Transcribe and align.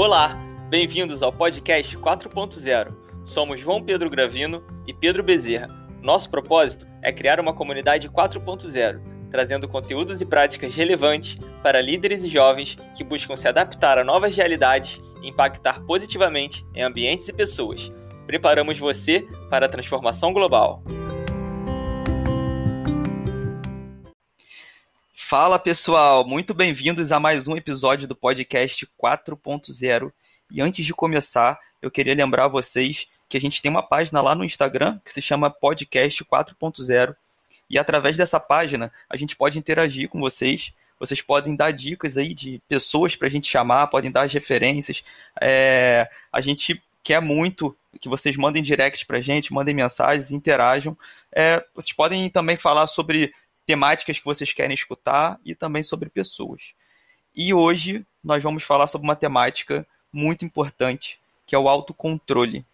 Olá, 0.00 0.38
bem-vindos 0.70 1.24
ao 1.24 1.32
podcast 1.32 1.98
4.0. 1.98 2.94
Somos 3.24 3.60
João 3.60 3.82
Pedro 3.82 4.08
Gravino 4.08 4.62
e 4.86 4.94
Pedro 4.94 5.24
Bezerra. 5.24 5.66
Nosso 6.00 6.30
propósito 6.30 6.86
é 7.02 7.12
criar 7.12 7.40
uma 7.40 7.52
comunidade 7.52 8.08
4.0, 8.08 9.00
trazendo 9.28 9.66
conteúdos 9.66 10.20
e 10.20 10.24
práticas 10.24 10.72
relevantes 10.76 11.36
para 11.64 11.80
líderes 11.80 12.22
e 12.22 12.28
jovens 12.28 12.78
que 12.96 13.02
buscam 13.02 13.36
se 13.36 13.48
adaptar 13.48 13.98
a 13.98 14.04
novas 14.04 14.36
realidades 14.36 15.00
e 15.20 15.30
impactar 15.30 15.80
positivamente 15.80 16.64
em 16.76 16.82
ambientes 16.84 17.28
e 17.28 17.32
pessoas. 17.32 17.90
Preparamos 18.24 18.78
você 18.78 19.26
para 19.50 19.66
a 19.66 19.68
transformação 19.68 20.32
global. 20.32 20.80
Fala 25.28 25.58
pessoal, 25.58 26.26
muito 26.26 26.54
bem-vindos 26.54 27.12
a 27.12 27.20
mais 27.20 27.46
um 27.46 27.54
episódio 27.54 28.08
do 28.08 28.16
podcast 28.16 28.88
4.0. 28.98 30.10
E 30.50 30.62
antes 30.62 30.86
de 30.86 30.94
começar, 30.94 31.60
eu 31.82 31.90
queria 31.90 32.14
lembrar 32.14 32.48
vocês 32.48 33.06
que 33.28 33.36
a 33.36 33.40
gente 33.40 33.60
tem 33.60 33.70
uma 33.70 33.82
página 33.82 34.22
lá 34.22 34.34
no 34.34 34.42
Instagram 34.42 34.98
que 35.04 35.12
se 35.12 35.20
chama 35.20 35.50
Podcast 35.50 36.24
4.0. 36.24 37.14
E 37.68 37.78
através 37.78 38.16
dessa 38.16 38.40
página 38.40 38.90
a 39.06 39.18
gente 39.18 39.36
pode 39.36 39.58
interagir 39.58 40.08
com 40.08 40.18
vocês. 40.18 40.72
Vocês 40.98 41.20
podem 41.20 41.54
dar 41.54 41.72
dicas 41.72 42.16
aí 42.16 42.32
de 42.32 42.62
pessoas 42.66 43.14
para 43.14 43.28
a 43.28 43.30
gente 43.30 43.50
chamar, 43.50 43.88
podem 43.88 44.10
dar 44.10 44.22
as 44.22 44.32
referências. 44.32 45.04
É, 45.38 46.08
a 46.32 46.40
gente 46.40 46.82
quer 47.02 47.20
muito 47.20 47.76
que 48.00 48.08
vocês 48.08 48.34
mandem 48.34 48.62
direct 48.62 49.04
para 49.04 49.18
a 49.18 49.20
gente, 49.20 49.52
mandem 49.52 49.74
mensagens, 49.74 50.32
interajam. 50.32 50.96
É, 51.30 51.62
vocês 51.74 51.94
podem 51.94 52.30
também 52.30 52.56
falar 52.56 52.86
sobre 52.86 53.34
temáticas 53.68 54.18
que 54.18 54.24
vocês 54.24 54.50
querem 54.50 54.74
escutar 54.74 55.38
e 55.44 55.54
também 55.54 55.82
sobre 55.82 56.08
pessoas. 56.08 56.72
E 57.36 57.52
hoje 57.52 58.02
nós 58.24 58.42
vamos 58.42 58.62
falar 58.62 58.86
sobre 58.86 59.06
uma 59.06 59.14
temática 59.14 59.86
muito 60.10 60.42
importante, 60.42 61.20
que 61.46 61.54
é 61.54 61.58
o 61.58 61.68
autocontrole. 61.68 62.64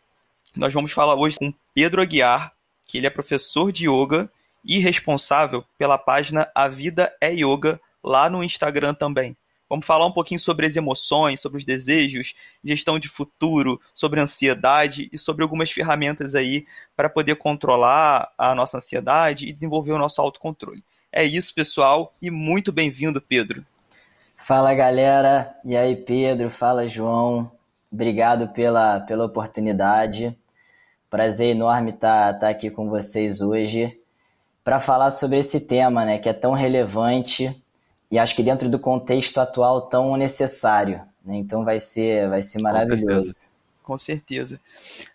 Nós 0.54 0.72
vamos 0.72 0.92
falar 0.92 1.16
hoje 1.16 1.36
com 1.36 1.52
Pedro 1.74 2.00
Aguiar, 2.00 2.54
que 2.86 2.96
ele 2.96 3.08
é 3.08 3.10
professor 3.10 3.72
de 3.72 3.90
yoga 3.90 4.30
e 4.64 4.78
responsável 4.78 5.64
pela 5.76 5.98
página 5.98 6.48
A 6.54 6.68
Vida 6.68 7.12
é 7.20 7.32
Yoga 7.32 7.80
lá 8.00 8.30
no 8.30 8.44
Instagram 8.44 8.94
também. 8.94 9.36
Vamos 9.68 9.86
falar 9.86 10.06
um 10.06 10.12
pouquinho 10.12 10.38
sobre 10.38 10.66
as 10.66 10.76
emoções, 10.76 11.40
sobre 11.40 11.58
os 11.58 11.64
desejos, 11.64 12.34
gestão 12.62 12.98
de 12.98 13.08
futuro, 13.08 13.80
sobre 13.94 14.20
ansiedade 14.20 15.08
e 15.12 15.18
sobre 15.18 15.42
algumas 15.42 15.70
ferramentas 15.70 16.34
aí 16.34 16.66
para 16.94 17.08
poder 17.08 17.36
controlar 17.36 18.32
a 18.36 18.54
nossa 18.54 18.76
ansiedade 18.76 19.48
e 19.48 19.52
desenvolver 19.52 19.92
o 19.92 19.98
nosso 19.98 20.20
autocontrole. 20.20 20.84
É 21.16 21.22
isso, 21.24 21.54
pessoal, 21.54 22.12
e 22.20 22.28
muito 22.28 22.72
bem-vindo, 22.72 23.20
Pedro. 23.20 23.64
Fala, 24.34 24.74
galera. 24.74 25.54
E 25.64 25.76
aí, 25.76 25.94
Pedro? 25.94 26.50
Fala, 26.50 26.88
João. 26.88 27.52
Obrigado 27.92 28.48
pela, 28.48 28.98
pela 28.98 29.24
oportunidade. 29.24 30.36
Prazer 31.08 31.50
enorme 31.50 31.90
estar 31.90 32.32
tá, 32.32 32.38
tá 32.40 32.48
aqui 32.48 32.68
com 32.68 32.90
vocês 32.90 33.40
hoje 33.40 33.96
para 34.64 34.80
falar 34.80 35.12
sobre 35.12 35.38
esse 35.38 35.60
tema, 35.68 36.04
né, 36.04 36.18
que 36.18 36.28
é 36.28 36.32
tão 36.32 36.52
relevante 36.52 37.62
e 38.10 38.18
acho 38.18 38.34
que 38.34 38.42
dentro 38.42 38.68
do 38.68 38.80
contexto 38.80 39.38
atual 39.38 39.82
tão 39.82 40.16
necessário. 40.16 41.00
Né? 41.24 41.36
Então 41.36 41.64
vai 41.64 41.78
ser, 41.78 42.28
vai 42.28 42.42
ser 42.42 42.58
maravilhoso. 42.60 43.30
Com 43.30 43.32
certeza. 43.32 43.54
Com 43.84 43.98
certeza. 43.98 44.60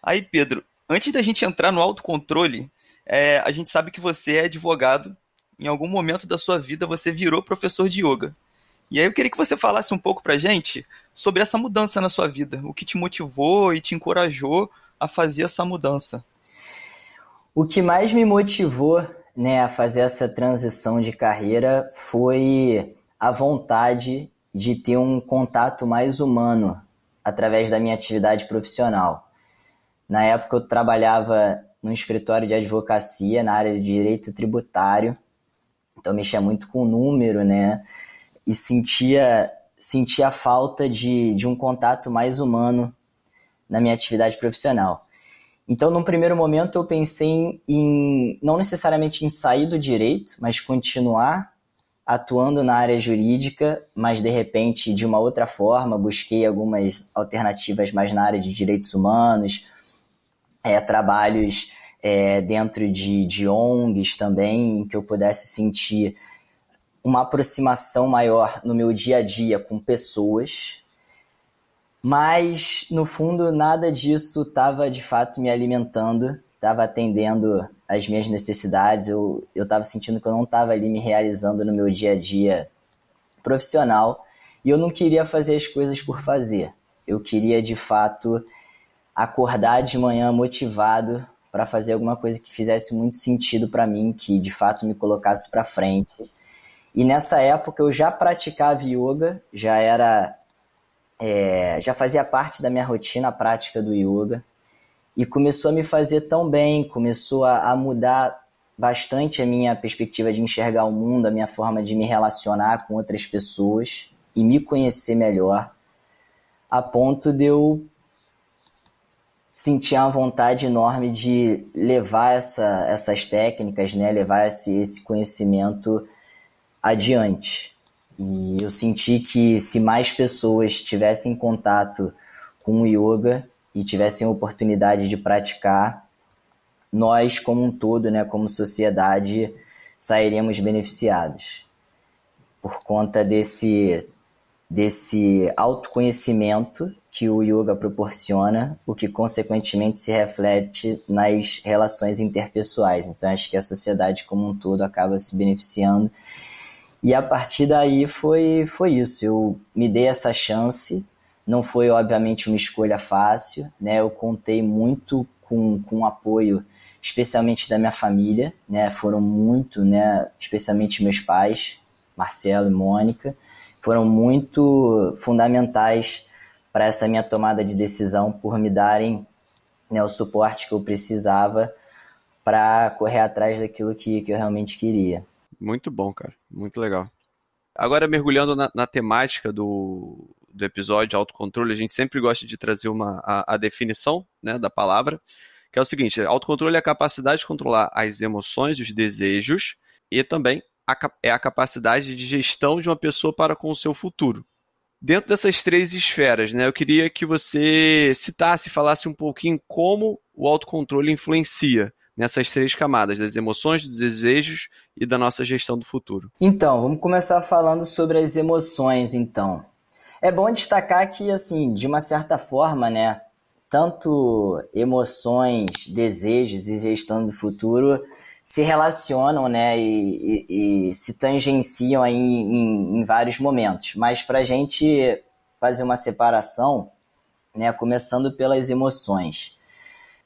Aí, 0.01 0.21
Pedro, 0.21 0.63
antes 0.87 1.11
da 1.11 1.21
gente 1.21 1.43
entrar 1.43 1.73
no 1.73 1.81
autocontrole, 1.81 2.71
é, 3.05 3.39
a 3.39 3.51
gente 3.51 3.69
sabe 3.69 3.91
que 3.91 3.99
você 3.99 4.37
é 4.37 4.45
advogado. 4.45 5.17
Em 5.59 5.67
algum 5.67 5.87
momento 5.87 6.25
da 6.25 6.37
sua 6.37 6.57
vida 6.57 6.87
você 6.87 7.11
virou 7.11 7.43
professor 7.43 7.89
de 7.89 8.05
yoga. 8.05 8.35
E 8.89 8.99
aí 8.99 9.05
eu 9.05 9.13
queria 9.13 9.29
que 9.29 9.37
você 9.37 9.57
falasse 9.57 9.93
um 9.93 9.97
pouco 9.97 10.23
pra 10.23 10.37
gente 10.37 10.85
sobre 11.13 11.41
essa 11.41 11.57
mudança 11.57 11.99
na 12.01 12.09
sua 12.09 12.27
vida. 12.27 12.61
O 12.63 12.73
que 12.73 12.85
te 12.85 12.97
motivou 12.97 13.73
e 13.73 13.81
te 13.81 13.93
encorajou 13.93 14.71
a 14.99 15.07
fazer 15.07 15.43
essa 15.43 15.63
mudança? 15.63 16.23
O 17.53 17.65
que 17.65 17.81
mais 17.81 18.13
me 18.13 18.25
motivou 18.25 19.05
né, 19.35 19.61
a 19.61 19.69
fazer 19.69 20.01
essa 20.01 20.27
transição 20.27 20.99
de 20.99 21.11
carreira 21.11 21.89
foi 21.93 22.95
a 23.19 23.31
vontade 23.31 24.31
de 24.53 24.75
ter 24.75 24.97
um 24.97 25.19
contato 25.19 25.85
mais 25.85 26.19
humano 26.19 26.81
através 27.23 27.69
da 27.69 27.79
minha 27.79 27.93
atividade 27.93 28.45
profissional. 28.45 29.29
Na 30.07 30.23
época 30.23 30.55
eu 30.55 30.61
trabalhava 30.61 31.61
no 31.81 31.93
escritório 31.93 32.47
de 32.47 32.53
advocacia 32.53 33.43
na 33.43 33.53
área 33.53 33.73
de 33.73 33.81
direito 33.81 34.33
tributário, 34.33 35.17
então 35.99 36.13
mexia 36.13 36.41
muito 36.41 36.67
com 36.69 36.83
o 36.83 36.85
número, 36.85 37.43
né? 37.43 37.83
E 38.47 38.53
sentia 38.53 39.51
sentia 39.79 40.27
a 40.27 40.31
falta 40.31 40.89
de, 40.89 41.33
de 41.33 41.47
um 41.47 41.55
contato 41.55 42.11
mais 42.11 42.39
humano 42.39 42.93
na 43.69 43.79
minha 43.79 43.93
atividade 43.93 44.37
profissional. 44.37 45.07
Então, 45.67 45.89
num 45.89 46.03
primeiro 46.03 46.35
momento, 46.35 46.77
eu 46.77 46.83
pensei 46.83 47.61
em, 47.67 48.37
não 48.41 48.57
necessariamente 48.57 49.23
em 49.23 49.29
sair 49.29 49.67
do 49.67 49.79
direito, 49.79 50.33
mas 50.39 50.59
continuar 50.59 51.53
atuando 52.05 52.63
na 52.63 52.73
área 52.73 52.99
jurídica, 52.99 53.85
mas 53.93 54.19
de 54.19 54.29
repente 54.29 54.91
de 54.91 55.05
uma 55.05 55.19
outra 55.19 55.45
forma. 55.45 55.95
Busquei 55.95 56.43
algumas 56.43 57.11
alternativas 57.13 57.91
mais 57.91 58.11
na 58.11 58.23
área 58.23 58.39
de 58.39 58.51
direitos 58.51 58.95
humanos, 58.95 59.67
é, 60.63 60.81
trabalhos 60.81 61.71
é, 62.01 62.41
dentro 62.41 62.89
de, 62.91 63.25
de 63.25 63.47
ONGs 63.47 64.17
também, 64.17 64.85
que 64.87 64.95
eu 64.95 65.03
pudesse 65.03 65.47
sentir 65.53 66.15
uma 67.03 67.21
aproximação 67.21 68.07
maior 68.07 68.61
no 68.63 68.75
meu 68.75 68.91
dia 68.93 69.17
a 69.17 69.21
dia 69.21 69.59
com 69.59 69.79
pessoas, 69.79 70.83
mas, 72.01 72.85
no 72.89 73.05
fundo, 73.05 73.51
nada 73.51 73.91
disso 73.91 74.43
estava 74.43 74.89
de 74.89 75.03
fato 75.03 75.41
me 75.41 75.49
alimentando, 75.49 76.39
estava 76.55 76.83
atendendo 76.83 77.67
às 77.87 78.07
minhas 78.07 78.27
necessidades. 78.29 79.09
Eu 79.09 79.45
estava 79.53 79.83
sentindo 79.83 80.19
que 80.21 80.27
eu 80.27 80.31
não 80.31 80.43
estava 80.43 80.71
ali 80.71 80.87
me 80.87 80.99
realizando 80.99 81.65
no 81.65 81.73
meu 81.73 81.89
dia 81.89 82.13
a 82.13 82.19
dia 82.19 82.69
profissional 83.43 84.25
e 84.63 84.69
eu 84.69 84.77
não 84.77 84.89
queria 84.89 85.25
fazer 85.25 85.55
as 85.57 85.67
coisas 85.67 86.01
por 86.01 86.21
fazer. 86.21 86.73
Eu 87.05 87.19
queria, 87.19 87.61
de 87.61 87.75
fato, 87.75 88.43
acordar 89.13 89.81
de 89.81 89.97
manhã 89.97 90.31
motivado 90.31 91.25
para 91.51 91.65
fazer 91.65 91.93
alguma 91.93 92.15
coisa 92.15 92.39
que 92.39 92.51
fizesse 92.51 92.93
muito 92.93 93.15
sentido 93.15 93.67
para 93.67 93.87
mim, 93.87 94.13
que 94.13 94.39
de 94.39 94.51
fato 94.51 94.85
me 94.85 94.93
colocasse 94.93 95.49
para 95.49 95.63
frente. 95.63 96.31
E 96.93 97.03
nessa 97.03 97.41
época 97.41 97.83
eu 97.83 97.91
já 97.91 98.11
praticava 98.11 98.83
yoga, 98.83 99.41
já 99.53 99.77
era 99.77 100.35
é, 101.19 101.79
já 101.81 101.93
fazia 101.93 102.23
parte 102.23 102.61
da 102.61 102.69
minha 102.69 102.85
rotina 102.85 103.27
a 103.27 103.31
prática 103.31 103.81
do 103.81 103.93
yoga 103.93 104.43
e 105.17 105.25
começou 105.25 105.69
a 105.71 105.73
me 105.73 105.83
fazer 105.83 106.21
tão 106.21 106.49
bem, 106.49 106.87
começou 106.87 107.43
a, 107.43 107.71
a 107.71 107.75
mudar 107.75 108.47
bastante 108.77 109.41
a 109.41 109.45
minha 109.45 109.75
perspectiva 109.75 110.31
de 110.31 110.41
enxergar 110.41 110.85
o 110.85 110.91
mundo, 110.91 111.25
a 111.25 111.31
minha 111.31 111.47
forma 111.47 111.83
de 111.83 111.93
me 111.93 112.05
relacionar 112.05 112.87
com 112.87 112.95
outras 112.95 113.27
pessoas 113.27 114.15
e 114.33 114.43
me 114.43 114.61
conhecer 114.61 115.15
melhor, 115.15 115.71
a 116.71 116.81
ponto 116.81 117.33
de 117.33 117.43
eu 117.43 117.85
sentir 119.51 119.95
uma 119.95 120.09
vontade 120.09 120.65
enorme 120.65 121.09
de 121.09 121.65
levar 121.73 122.35
essa, 122.35 122.85
essas 122.87 123.25
técnicas, 123.25 123.93
né, 123.93 124.11
levar 124.11 124.47
esse, 124.47 124.75
esse 124.77 125.03
conhecimento 125.03 126.07
adiante. 126.81 127.75
E 128.17 128.57
eu 128.61 128.69
senti 128.69 129.19
que 129.19 129.59
se 129.59 129.79
mais 129.79 130.11
pessoas 130.11 130.81
tivessem 130.81 131.35
contato 131.35 132.13
com 132.61 132.81
o 132.81 132.85
yoga 132.87 133.47
e 133.73 133.83
tivessem 133.83 134.27
a 134.27 134.29
oportunidade 134.29 135.07
de 135.07 135.17
praticar, 135.17 136.07
nós 136.91 137.39
como 137.39 137.63
um 137.63 137.71
todo, 137.71 138.11
né, 138.11 138.25
como 138.25 138.47
sociedade, 138.47 139.53
sairíamos 139.97 140.59
beneficiados. 140.59 141.65
Por 142.61 142.83
conta 142.83 143.23
desse 143.23 144.07
desse 144.69 145.51
autoconhecimento 145.57 146.93
que 147.19 147.29
o 147.29 147.43
yoga 147.43 147.75
proporciona, 147.75 148.79
o 148.87 148.95
que 148.95 149.09
consequentemente 149.09 149.97
se 149.97 150.09
reflete 150.09 151.03
nas 151.05 151.59
relações 151.65 152.21
interpessoais. 152.21 153.07
Então 153.07 153.29
acho 153.29 153.49
que 153.49 153.57
a 153.57 153.61
sociedade 153.61 154.23
como 154.23 154.47
um 154.47 154.55
todo 154.55 154.83
acaba 154.83 155.19
se 155.19 155.35
beneficiando 155.35 156.09
e 157.03 157.13
a 157.13 157.21
partir 157.21 157.65
daí 157.65 158.07
foi, 158.07 158.63
foi 158.65 158.93
isso. 158.93 159.25
Eu 159.25 159.59
me 159.75 159.89
dei 159.89 160.07
essa 160.07 160.31
chance. 160.31 161.05
Não 161.45 161.61
foi, 161.61 161.89
obviamente, 161.89 162.47
uma 162.47 162.55
escolha 162.55 162.97
fácil. 162.97 163.69
Né? 163.81 163.99
Eu 163.99 164.09
contei 164.09 164.63
muito 164.63 165.27
com, 165.41 165.83
com 165.83 166.05
apoio, 166.05 166.63
especialmente 167.01 167.69
da 167.69 167.77
minha 167.77 167.91
família. 167.91 168.53
Né? 168.67 168.89
Foram 168.89 169.19
muito, 169.19 169.83
né? 169.83 170.25
especialmente 170.39 171.03
meus 171.03 171.19
pais, 171.19 171.81
Marcelo 172.15 172.69
e 172.69 172.73
Mônica, 172.73 173.35
foram 173.81 174.05
muito 174.05 175.13
fundamentais 175.17 176.28
para 176.71 176.85
essa 176.85 177.07
minha 177.07 177.23
tomada 177.23 177.63
de 177.63 177.75
decisão, 177.75 178.31
por 178.31 178.57
me 178.57 178.69
darem 178.69 179.25
né, 179.89 180.03
o 180.03 180.07
suporte 180.07 180.67
que 180.67 180.73
eu 180.73 180.81
precisava 180.81 181.73
para 182.43 182.91
correr 182.91 183.19
atrás 183.19 183.59
daquilo 183.59 183.95
que, 183.95 184.21
que 184.21 184.31
eu 184.31 184.37
realmente 184.37 184.77
queria. 184.77 185.25
Muito 185.59 185.91
bom, 185.91 186.13
cara. 186.13 186.33
Muito 186.49 186.79
legal. 186.79 187.09
Agora, 187.75 188.07
mergulhando 188.07 188.55
na, 188.55 188.71
na 188.73 188.87
temática 188.87 189.51
do, 189.51 190.29
do 190.53 190.65
episódio, 190.65 191.17
autocontrole, 191.17 191.73
a 191.73 191.75
gente 191.75 191.93
sempre 191.93 192.19
gosta 192.19 192.45
de 192.45 192.57
trazer 192.57 192.89
uma, 192.89 193.21
a, 193.23 193.53
a 193.53 193.57
definição 193.57 194.25
né, 194.41 194.57
da 194.57 194.69
palavra, 194.69 195.21
que 195.71 195.79
é 195.79 195.81
o 195.81 195.85
seguinte: 195.85 196.21
autocontrole 196.21 196.75
é 196.75 196.79
a 196.79 196.83
capacidade 196.83 197.41
de 197.41 197.47
controlar 197.47 197.89
as 197.93 198.21
emoções, 198.21 198.79
os 198.79 198.91
desejos 198.91 199.75
e 200.11 200.23
também 200.23 200.61
a, 200.87 201.11
é 201.21 201.31
a 201.31 201.39
capacidade 201.39 202.15
de 202.15 202.25
gestão 202.25 202.81
de 202.81 202.89
uma 202.89 202.95
pessoa 202.95 203.33
para 203.33 203.55
com 203.55 203.69
o 203.69 203.75
seu 203.75 203.93
futuro. 203.93 204.45
Dentro 205.01 205.29
dessas 205.29 205.63
três 205.63 205.93
esferas, 205.93 206.53
né, 206.53 206.67
eu 206.67 206.73
queria 206.73 207.09
que 207.09 207.25
você 207.25 208.11
citasse, 208.13 208.69
falasse 208.69 209.07
um 209.07 209.13
pouquinho 209.13 209.59
como 209.65 210.19
o 210.35 210.47
autocontrole 210.47 211.11
influencia 211.11 211.93
nessas 212.17 212.51
três 212.51 212.75
camadas, 212.75 213.17
das 213.17 213.37
emoções, 213.37 213.83
dos 213.87 213.97
desejos 213.97 214.67
e 214.97 215.05
da 215.05 215.17
nossa 215.17 215.45
gestão 215.45 215.77
do 215.77 215.85
futuro. 215.85 216.29
Então, 216.41 216.81
vamos 216.81 216.99
começar 216.99 217.41
falando 217.41 217.85
sobre 217.85 218.19
as 218.19 218.35
emoções, 218.35 219.13
então. 219.13 219.63
É 220.21 220.29
bom 220.29 220.51
destacar 220.51 221.09
que, 221.09 221.31
assim, 221.31 221.73
de 221.73 221.87
uma 221.87 222.01
certa 222.01 222.37
forma, 222.37 222.89
né, 222.89 223.21
tanto 223.69 224.61
emoções, 224.73 225.87
desejos 225.87 226.67
e 226.67 226.77
gestão 226.77 227.23
do 227.23 227.31
futuro 227.31 228.03
se 228.49 228.63
relacionam, 228.63 229.47
né, 229.47 229.77
e, 229.79 230.47
e, 230.49 230.89
e 230.89 230.93
se 230.93 231.19
tangenciam 231.19 232.01
aí 232.01 232.15
em, 232.15 232.41
em, 232.41 232.99
em 232.99 233.03
vários 233.05 233.39
momentos. 233.39 233.93
Mas 233.93 234.23
para 234.23 234.39
a 234.39 234.43
gente 234.43 235.23
fazer 235.59 235.83
uma 235.83 235.95
separação, 235.95 236.89
né, 237.55 237.71
começando 237.71 238.35
pelas 238.35 238.71
emoções. 238.71 239.55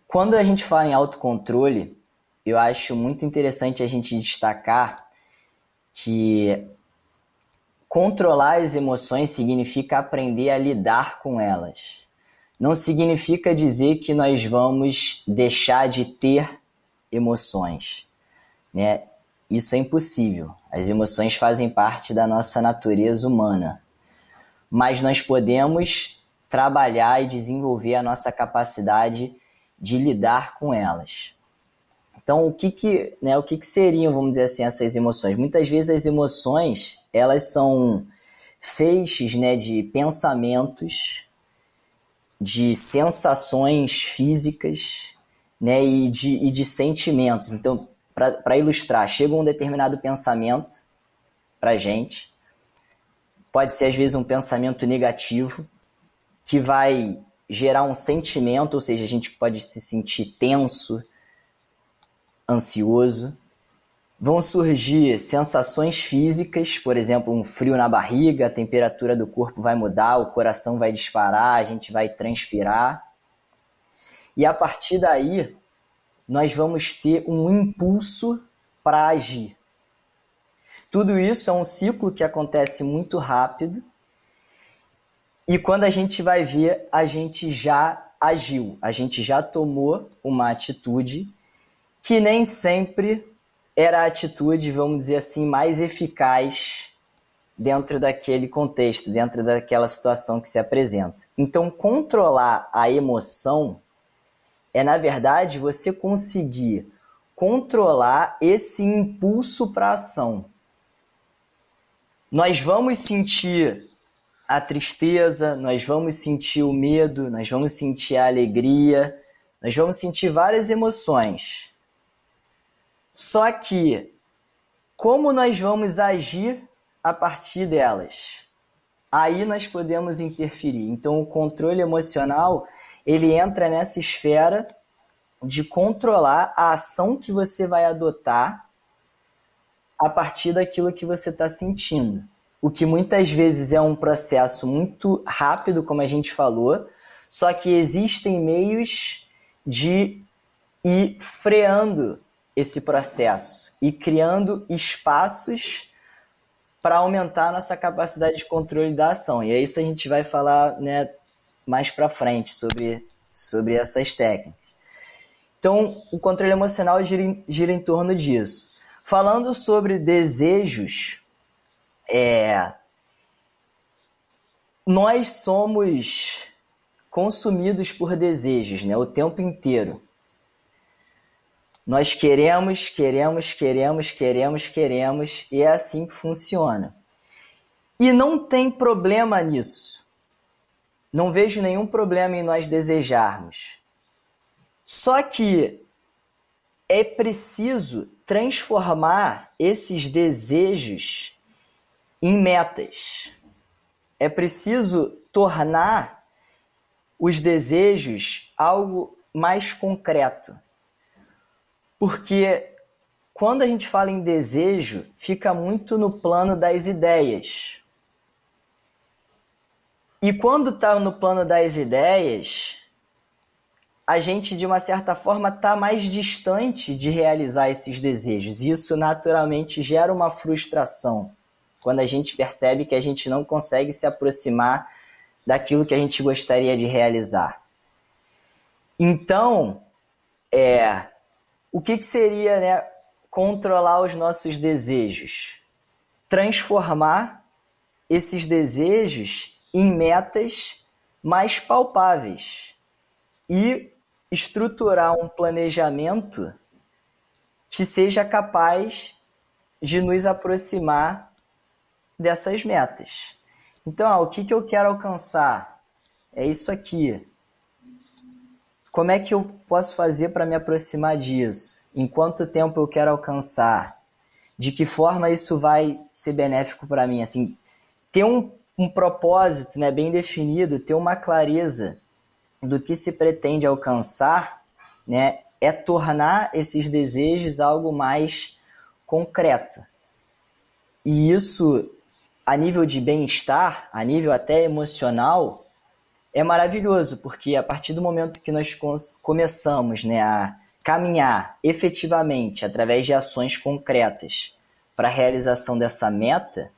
Quando 0.08 0.36
a 0.36 0.44
gente 0.44 0.64
fala 0.64 0.88
em 0.88 0.94
autocontrole, 0.94 1.98
eu 2.46 2.58
acho 2.58 2.96
muito 2.96 3.26
interessante 3.26 3.84
a 3.84 3.88
gente 3.88 4.18
destacar 4.18 5.06
que 5.94 6.66
controlar 7.90 8.62
as 8.62 8.74
emoções 8.78 9.32
significa 9.32 10.00
aprender 10.00 10.50
a 10.50 10.58
lidar 10.58 11.20
com 11.20 11.42
elas. 11.42 12.04
Não 12.58 12.74
significa 12.74 13.54
dizer 13.54 13.98
que 13.98 14.14
nós 14.14 14.46
vamos 14.46 15.24
deixar 15.28 15.90
de 15.90 16.06
ter 16.06 16.62
emoções, 17.12 18.08
né? 18.74 19.04
Isso 19.50 19.76
é 19.76 19.78
impossível. 19.78 20.54
As 20.72 20.90
emoções 20.90 21.36
fazem 21.36 21.70
parte 21.70 22.14
da 22.14 22.26
nossa 22.26 22.62
natureza 22.62 23.28
humana. 23.28 23.82
Mas 24.70 25.02
nós 25.02 25.22
podemos 25.22 26.26
trabalhar 26.50 27.22
e 27.22 27.28
desenvolver 27.28 27.96
a 27.96 28.04
nossa 28.04 28.32
capacidade 28.32 29.36
de 29.80 29.98
lidar 29.98 30.58
com 30.58 30.74
elas. 30.74 31.34
Então, 32.24 32.48
o 32.48 32.54
que 32.54 32.72
que, 32.72 33.18
né, 33.22 33.38
o 33.38 33.44
que 33.44 33.58
que 33.58 33.66
seriam, 33.66 34.14
vamos 34.14 34.32
dizer 34.32 34.44
assim, 34.44 34.64
essas 34.64 34.96
emoções? 34.96 35.36
Muitas 35.36 35.68
vezes 35.68 35.90
as 35.90 36.06
emoções, 36.06 37.00
elas 37.12 37.52
são 37.52 38.08
feixes, 38.62 39.36
né, 39.36 39.58
de 39.58 39.84
pensamentos, 39.84 41.26
de 42.40 42.76
sensações 42.76 44.02
físicas, 44.02 45.16
né, 45.60 45.84
e 45.84 46.08
de, 46.08 46.36
e 46.36 46.50
de 46.50 46.64
sentimentos. 46.64 47.54
Então, 47.54 47.90
para 48.14 48.58
ilustrar, 48.58 49.08
chega 49.08 49.34
um 49.34 49.44
determinado 49.44 49.98
pensamento 49.98 50.76
para 51.60 51.78
gente, 51.78 52.34
pode 53.52 53.74
ser 53.74 53.86
às 53.86 53.96
vezes 53.96 54.16
um 54.16 54.24
pensamento 54.24 54.86
negativo, 54.86 55.68
que 56.44 56.60
vai 56.60 57.20
gerar 57.50 57.84
um 57.84 57.94
sentimento, 57.94 58.76
ou 58.76 58.82
seja, 58.82 59.04
a 59.04 59.08
gente 59.08 59.32
pode 59.32 59.60
se 59.60 59.80
sentir 59.80 60.26
tenso, 60.26 61.02
ansioso. 62.50 63.38
Vão 64.20 64.42
surgir 64.42 65.18
sensações 65.20 66.02
físicas, 66.02 66.80
por 66.80 66.96
exemplo, 66.96 67.34
um 67.34 67.44
frio 67.44 67.76
na 67.76 67.90
barriga, 67.90 68.48
a 68.48 68.50
temperatura 68.50 69.16
do 69.16 69.28
corpo 69.28 69.62
vai 69.62 69.76
mudar, 69.76 70.18
o 70.18 70.32
coração 70.32 70.80
vai 70.80 70.92
disparar, 70.92 71.60
a 71.60 71.64
gente 71.64 71.92
vai 71.92 72.08
transpirar. 72.08 73.04
E 74.36 74.46
a 74.46 74.54
partir 74.54 74.98
daí, 74.98 75.56
nós 76.28 76.54
vamos 76.54 76.94
ter 76.94 77.24
um 77.28 77.52
impulso 77.52 78.44
para 78.84 79.08
agir. 79.08 79.56
Tudo 80.90 81.20
isso 81.20 81.50
é 81.50 81.54
um 81.54 81.64
ciclo 81.64 82.12
que 82.12 82.24
acontece 82.24 82.84
muito 82.84 83.18
rápido 83.18 83.84
e 85.48 85.60
quando 85.60 85.84
a 85.84 85.90
gente 85.90 86.22
vai 86.22 86.46
ver, 86.46 86.88
a 86.92 87.06
gente 87.06 87.52
já 87.52 88.12
agiu, 88.20 88.78
a 88.82 88.92
gente 88.92 89.22
já 89.22 89.44
tomou 89.44 90.10
uma 90.24 90.50
atitude 90.50 91.34
que 92.02 92.20
nem 92.20 92.46
sempre 92.46 93.28
era 93.76 94.02
a 94.02 94.06
atitude, 94.06 94.72
vamos 94.72 95.00
dizer 95.00 95.18
assim, 95.18 95.46
mais 95.46 95.82
eficaz 95.82 96.90
dentro 97.58 98.00
daquele 98.00 98.48
contexto, 98.48 99.12
dentro 99.12 99.44
daquela 99.44 99.88
situação 99.88 100.40
que 100.40 100.48
se 100.48 100.60
apresenta. 100.60 101.24
Então, 101.38 101.70
controlar 101.70 102.70
a 102.74 102.90
emoção 102.90 103.82
é, 104.74 104.84
na 104.84 104.98
verdade, 104.98 105.60
você 105.60 105.94
conseguir 105.94 106.92
controlar 107.36 108.38
esse 108.42 108.84
impulso 108.84 109.72
para 109.72 109.92
ação. 109.92 110.46
Nós 112.32 112.60
vamos 112.60 112.98
sentir 113.00 113.90
a 114.48 114.60
tristeza, 114.60 115.56
nós 115.56 115.84
vamos 115.84 116.16
sentir 116.16 116.64
o 116.64 116.74
medo, 116.74 117.30
nós 117.30 117.50
vamos 117.50 117.74
sentir 117.74 118.18
a 118.18 118.28
alegria, 118.28 119.20
nós 119.62 119.76
vamos 119.76 119.98
sentir 119.98 120.30
várias 120.30 120.70
emoções. 120.70 121.74
Só 123.12 123.52
que, 123.52 124.12
como 124.98 125.32
nós 125.32 125.60
vamos 125.60 126.00
agir 126.00 126.68
a 127.04 127.14
partir 127.14 127.68
delas? 127.68 128.46
Aí 129.12 129.46
nós 129.46 129.68
podemos 129.68 130.20
interferir. 130.20 130.90
Então, 130.90 131.22
o 131.22 131.26
controle 131.26 131.82
emocional 131.82 132.66
ele 133.06 133.34
entra 133.34 133.70
nessa 133.70 134.00
esfera 134.00 134.68
de 135.42 135.64
controlar 135.64 136.54
a 136.56 136.72
ação 136.72 137.18
que 137.18 137.32
você 137.32 137.68
vai 137.68 137.86
adotar 137.86 138.70
a 140.00 140.10
partir 140.10 140.54
daquilo 140.54 140.94
que 140.94 141.06
você 141.06 141.30
está 141.30 141.50
sentindo 141.50 142.24
o 142.64 142.72
que 142.72 142.86
muitas 142.86 143.30
vezes 143.30 143.74
é 143.74 143.82
um 143.82 143.94
processo 143.94 144.66
muito 144.66 145.22
rápido, 145.28 145.84
como 145.84 146.00
a 146.00 146.06
gente 146.06 146.32
falou, 146.32 146.88
só 147.30 147.52
que 147.52 147.70
existem 147.70 148.40
meios 148.40 149.28
de 149.68 150.24
ir 150.82 151.18
freando 151.20 152.22
esse 152.56 152.80
processo 152.80 153.76
e 153.82 153.92
criando 153.92 154.66
espaços 154.70 155.90
para 156.82 157.00
aumentar 157.00 157.50
a 157.50 157.52
nossa 157.52 157.76
capacidade 157.76 158.38
de 158.38 158.46
controle 158.46 158.96
da 158.96 159.12
ação. 159.12 159.44
E 159.44 159.52
é 159.52 159.60
isso 159.60 159.74
que 159.74 159.82
a 159.82 159.86
gente 159.86 160.08
vai 160.08 160.24
falar 160.24 160.80
né, 160.80 161.10
mais 161.66 161.90
para 161.90 162.10
frente 162.10 162.52
sobre, 162.54 163.08
sobre 163.32 163.76
essas 163.76 164.14
técnicas. 164.14 164.62
Então, 165.60 166.04
o 166.12 166.20
controle 166.20 166.52
emocional 166.52 167.04
gira 167.04 167.38
gira 167.48 167.72
em 167.72 167.80
torno 167.80 168.14
disso. 168.14 168.72
Falando 169.04 169.54
sobre 169.54 169.98
desejos, 169.98 171.22
é, 172.10 172.74
nós 174.86 175.28
somos 175.28 176.48
consumidos 177.10 177.92
por 177.92 178.16
desejos, 178.16 178.84
né? 178.84 178.98
O 178.98 179.06
tempo 179.06 179.42
inteiro. 179.42 180.02
Nós 181.86 182.14
queremos, 182.14 182.90
queremos, 182.90 183.54
queremos, 183.54 184.12
queremos, 184.12 184.68
queremos, 184.68 185.48
e 185.52 185.62
é 185.62 185.68
assim 185.68 186.08
que 186.08 186.14
funciona. 186.14 186.96
E 188.00 188.12
não 188.12 188.40
tem 188.40 188.72
problema 188.72 189.42
nisso. 189.42 190.06
Não 191.14 191.32
vejo 191.32 191.62
nenhum 191.62 191.86
problema 191.86 192.36
em 192.36 192.42
nós 192.42 192.68
desejarmos. 192.68 193.80
Só 194.84 195.22
que 195.22 195.80
é 196.90 197.04
preciso 197.04 198.08
transformar 198.26 199.54
esses 199.60 200.10
desejos 200.10 201.38
em 202.20 202.36
metas. 202.36 203.32
É 204.20 204.28
preciso 204.28 205.12
tornar 205.32 206.24
os 207.20 207.40
desejos 207.40 208.52
algo 208.58 209.18
mais 209.32 209.72
concreto. 209.72 210.58
Porque 212.00 212.74
quando 213.34 213.62
a 213.62 213.68
gente 213.68 213.88
fala 213.88 214.10
em 214.12 214.22
desejo, 214.22 215.06
fica 215.16 215.54
muito 215.54 215.98
no 215.98 216.12
plano 216.12 216.56
das 216.56 216.88
ideias. 216.88 217.83
E 220.24 220.32
quando 220.32 220.70
está 220.70 220.98
no 221.02 221.12
plano 221.12 221.44
das 221.44 221.76
ideias, 221.76 222.78
a 224.08 224.22
gente, 224.22 224.56
de 224.56 224.66
uma 224.66 224.80
certa 224.80 225.16
forma, 225.16 225.50
está 225.50 225.76
mais 225.76 226.04
distante 226.04 226.96
de 226.96 227.10
realizar 227.10 227.70
esses 227.70 228.00
desejos. 228.00 228.62
Isso 228.62 228.96
naturalmente 228.96 229.84
gera 229.84 230.14
uma 230.14 230.32
frustração 230.32 231.30
quando 231.82 232.00
a 232.00 232.06
gente 232.06 232.38
percebe 232.38 232.86
que 232.86 232.96
a 232.96 233.02
gente 233.02 233.30
não 233.30 233.44
consegue 233.44 233.92
se 233.92 234.06
aproximar 234.06 234.90
daquilo 235.46 235.86
que 235.86 235.94
a 235.94 235.98
gente 235.98 236.24
gostaria 236.24 236.78
de 236.78 236.86
realizar. 236.86 237.62
Então, 238.98 239.82
é, 240.50 241.06
o 241.70 241.82
que, 241.82 241.98
que 241.98 242.06
seria 242.06 242.62
né, 242.62 242.88
controlar 243.30 244.00
os 244.00 244.16
nossos 244.16 244.58
desejos? 244.58 245.62
Transformar 246.30 247.44
esses 248.10 248.46
desejos 248.46 249.53
em 249.74 249.92
metas 249.92 250.86
mais 251.22 251.60
palpáveis 251.60 252.76
e 253.50 253.92
estruturar 254.30 255.14
um 255.14 255.28
planejamento 255.28 256.54
que 257.70 257.86
seja 257.86 258.24
capaz 258.24 259.20
de 259.82 260.02
nos 260.02 260.26
aproximar 260.26 261.34
dessas 262.18 262.64
metas. 262.64 263.38
Então, 263.86 264.10
ah, 264.10 264.20
o 264.20 264.28
que, 264.28 264.46
que 264.46 264.54
eu 264.54 264.64
quero 264.66 264.90
alcançar? 264.90 265.82
É 266.32 266.46
isso 266.46 266.72
aqui. 266.72 267.28
Como 268.92 269.12
é 269.12 269.20
que 269.20 269.34
eu 269.34 269.44
posso 269.68 269.96
fazer 269.96 270.30
para 270.30 270.46
me 270.46 270.56
aproximar 270.56 271.18
disso? 271.18 271.86
Em 271.96 272.08
quanto 272.08 272.46
tempo 272.46 272.80
eu 272.80 272.88
quero 272.88 273.12
alcançar? 273.12 274.02
De 274.58 274.72
que 274.72 274.86
forma 274.86 275.32
isso 275.32 275.60
vai 275.60 276.00
ser 276.12 276.34
benéfico 276.34 276.86
para 276.86 277.08
mim? 277.08 277.22
Assim, 277.22 277.58
ter 278.12 278.24
um, 278.24 278.52
um 278.78 278.90
propósito 278.90 279.80
né, 279.80 279.92
bem 279.92 280.12
definido, 280.12 280.80
ter 280.80 280.94
uma 280.94 281.16
clareza 281.16 282.00
do 282.62 282.80
que 282.80 282.96
se 282.96 283.14
pretende 283.14 283.68
alcançar, 283.68 284.64
né, 285.08 285.40
é 285.62 285.72
tornar 285.72 286.50
esses 286.54 286.90
desejos 286.90 287.60
algo 287.60 287.92
mais 287.92 288.60
concreto. 289.06 289.80
E 291.06 291.32
isso, 291.32 291.90
a 292.46 292.56
nível 292.56 292.86
de 292.86 293.00
bem-estar, 293.00 293.90
a 293.92 294.04
nível 294.04 294.32
até 294.32 294.64
emocional, 294.64 295.66
é 296.34 296.44
maravilhoso, 296.44 297.18
porque 297.18 297.56
a 297.56 297.64
partir 297.64 297.94
do 297.94 298.02
momento 298.02 298.42
que 298.42 298.52
nós 298.52 298.78
começamos 299.22 300.04
né, 300.04 300.22
a 300.22 300.56
caminhar 300.84 301.58
efetivamente 301.64 302.66
através 302.66 303.06
de 303.06 303.14
ações 303.14 303.56
concretas 303.56 304.58
para 304.96 305.08
a 305.08 305.12
realização 305.12 305.78
dessa 305.78 306.10
meta, 306.10 306.72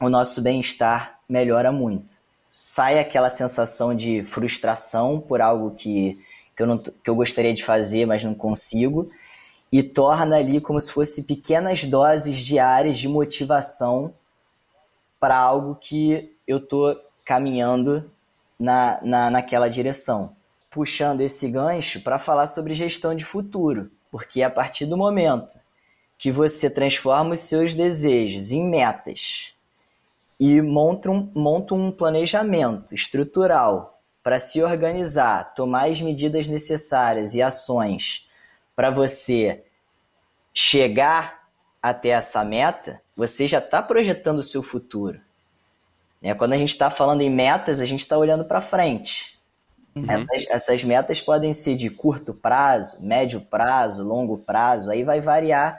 o 0.00 0.08
nosso 0.08 0.42
bem-estar 0.42 1.18
melhora 1.28 1.72
muito. 1.72 2.14
Sai 2.50 2.98
aquela 2.98 3.28
sensação 3.30 3.94
de 3.94 4.22
frustração 4.24 5.20
por 5.20 5.40
algo 5.40 5.72
que, 5.72 6.18
que, 6.56 6.62
eu 6.62 6.66
não, 6.66 6.78
que 6.78 7.08
eu 7.08 7.14
gostaria 7.14 7.54
de 7.54 7.64
fazer, 7.64 8.06
mas 8.06 8.22
não 8.22 8.34
consigo, 8.34 9.10
e 9.72 9.82
torna 9.82 10.36
ali 10.36 10.60
como 10.60 10.80
se 10.80 10.92
fosse 10.92 11.24
pequenas 11.24 11.84
doses 11.84 12.40
diárias 12.40 12.98
de 12.98 13.08
motivação 13.08 14.14
para 15.18 15.36
algo 15.36 15.74
que 15.74 16.32
eu 16.46 16.58
estou 16.58 17.00
caminhando 17.24 18.08
na, 18.58 19.00
na, 19.02 19.30
naquela 19.30 19.68
direção. 19.68 20.36
Puxando 20.70 21.20
esse 21.20 21.48
gancho 21.48 22.00
para 22.02 22.18
falar 22.18 22.46
sobre 22.46 22.74
gestão 22.74 23.14
de 23.14 23.24
futuro, 23.24 23.90
porque 24.10 24.42
a 24.42 24.50
partir 24.50 24.86
do 24.86 24.96
momento 24.96 25.58
que 26.18 26.30
você 26.30 26.68
transforma 26.68 27.34
os 27.34 27.40
seus 27.40 27.74
desejos 27.74 28.52
em 28.52 28.68
metas 28.68 29.53
e 30.38 30.60
monta 30.60 31.10
um, 31.10 31.30
monta 31.34 31.74
um 31.74 31.90
planejamento 31.92 32.94
estrutural 32.94 34.00
para 34.22 34.38
se 34.38 34.62
organizar, 34.62 35.54
tomar 35.54 35.90
as 35.90 36.00
medidas 36.00 36.48
necessárias 36.48 37.34
e 37.34 37.42
ações 37.42 38.28
para 38.74 38.90
você 38.90 39.64
chegar 40.52 41.44
até 41.82 42.10
essa 42.10 42.44
meta, 42.44 43.00
você 43.14 43.46
já 43.46 43.58
está 43.58 43.82
projetando 43.82 44.38
o 44.38 44.42
seu 44.42 44.62
futuro. 44.62 45.20
Né? 46.22 46.34
Quando 46.34 46.54
a 46.54 46.56
gente 46.56 46.70
está 46.70 46.88
falando 46.88 47.20
em 47.20 47.30
metas, 47.30 47.80
a 47.80 47.84
gente 47.84 48.00
está 48.00 48.16
olhando 48.16 48.44
para 48.46 48.60
frente. 48.60 49.38
Uhum. 49.94 50.10
Essas, 50.10 50.48
essas 50.48 50.84
metas 50.84 51.20
podem 51.20 51.52
ser 51.52 51.76
de 51.76 51.90
curto 51.90 52.32
prazo, 52.32 52.96
médio 53.00 53.40
prazo, 53.42 54.02
longo 54.02 54.38
prazo, 54.38 54.90
aí 54.90 55.04
vai 55.04 55.20
variar 55.20 55.78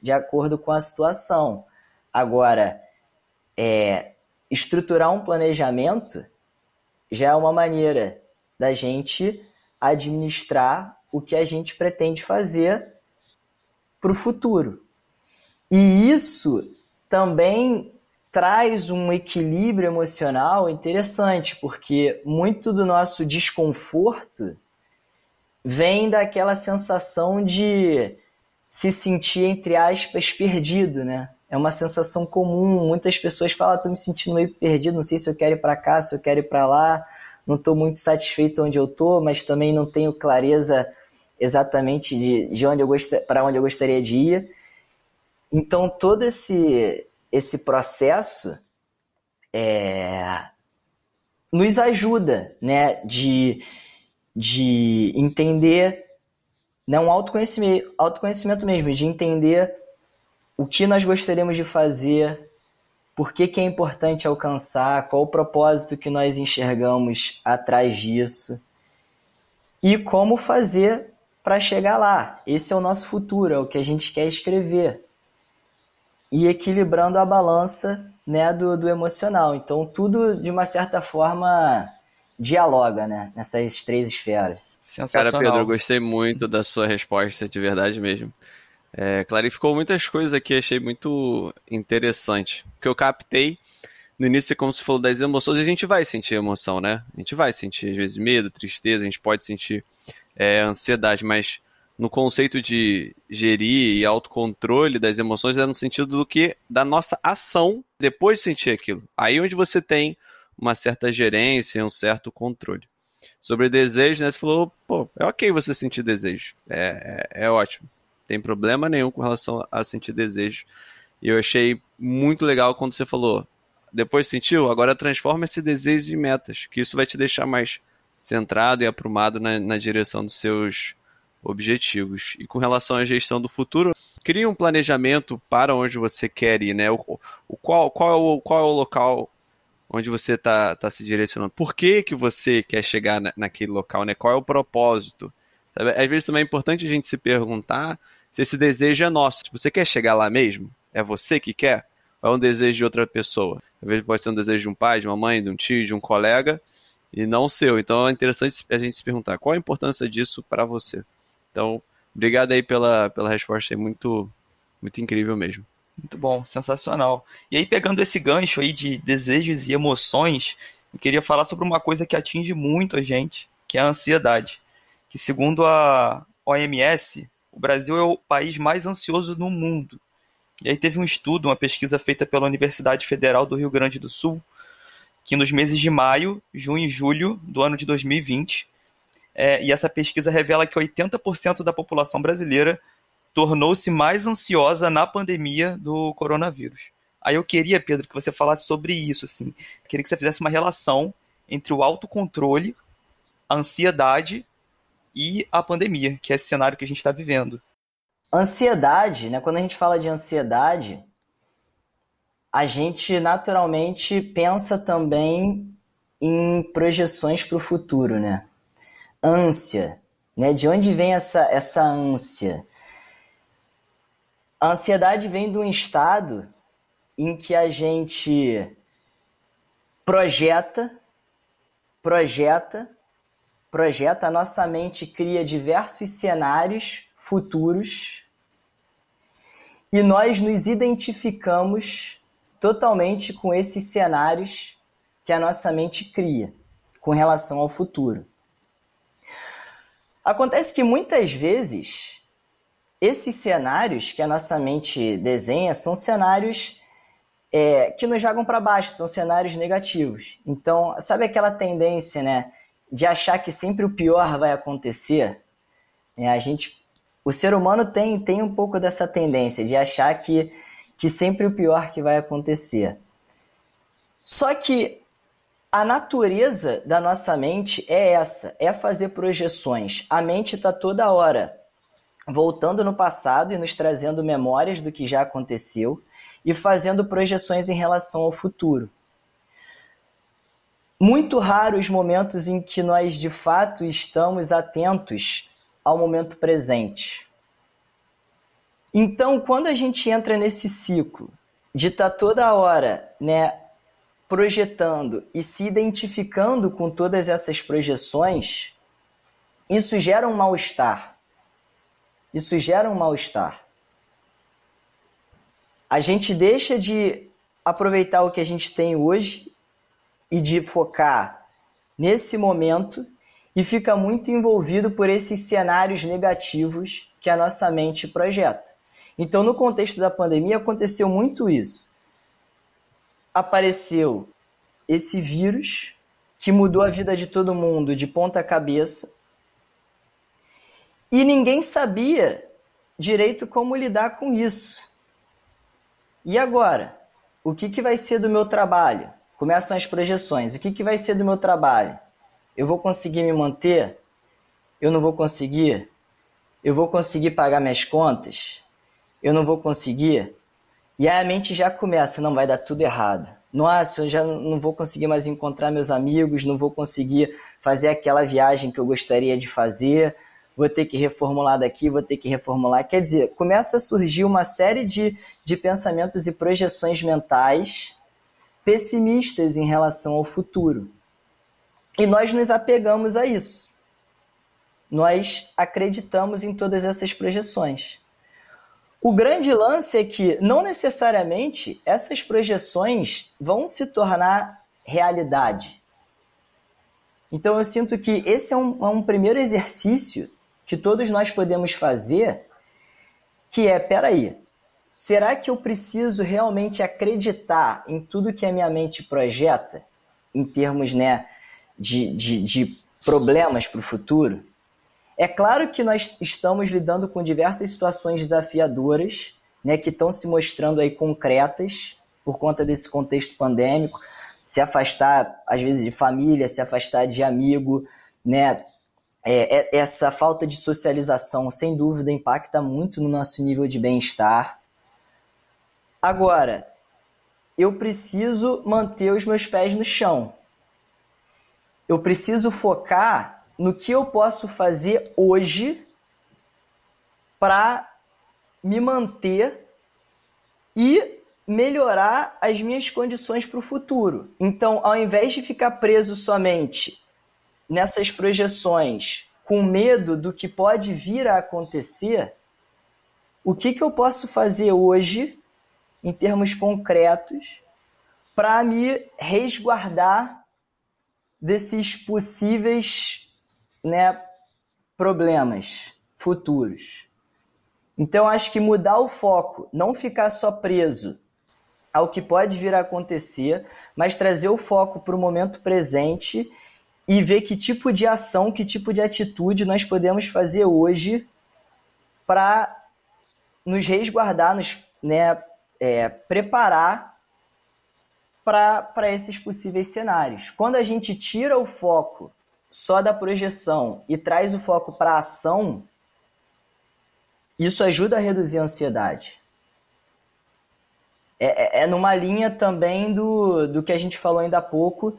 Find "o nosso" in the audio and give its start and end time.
72.76-73.08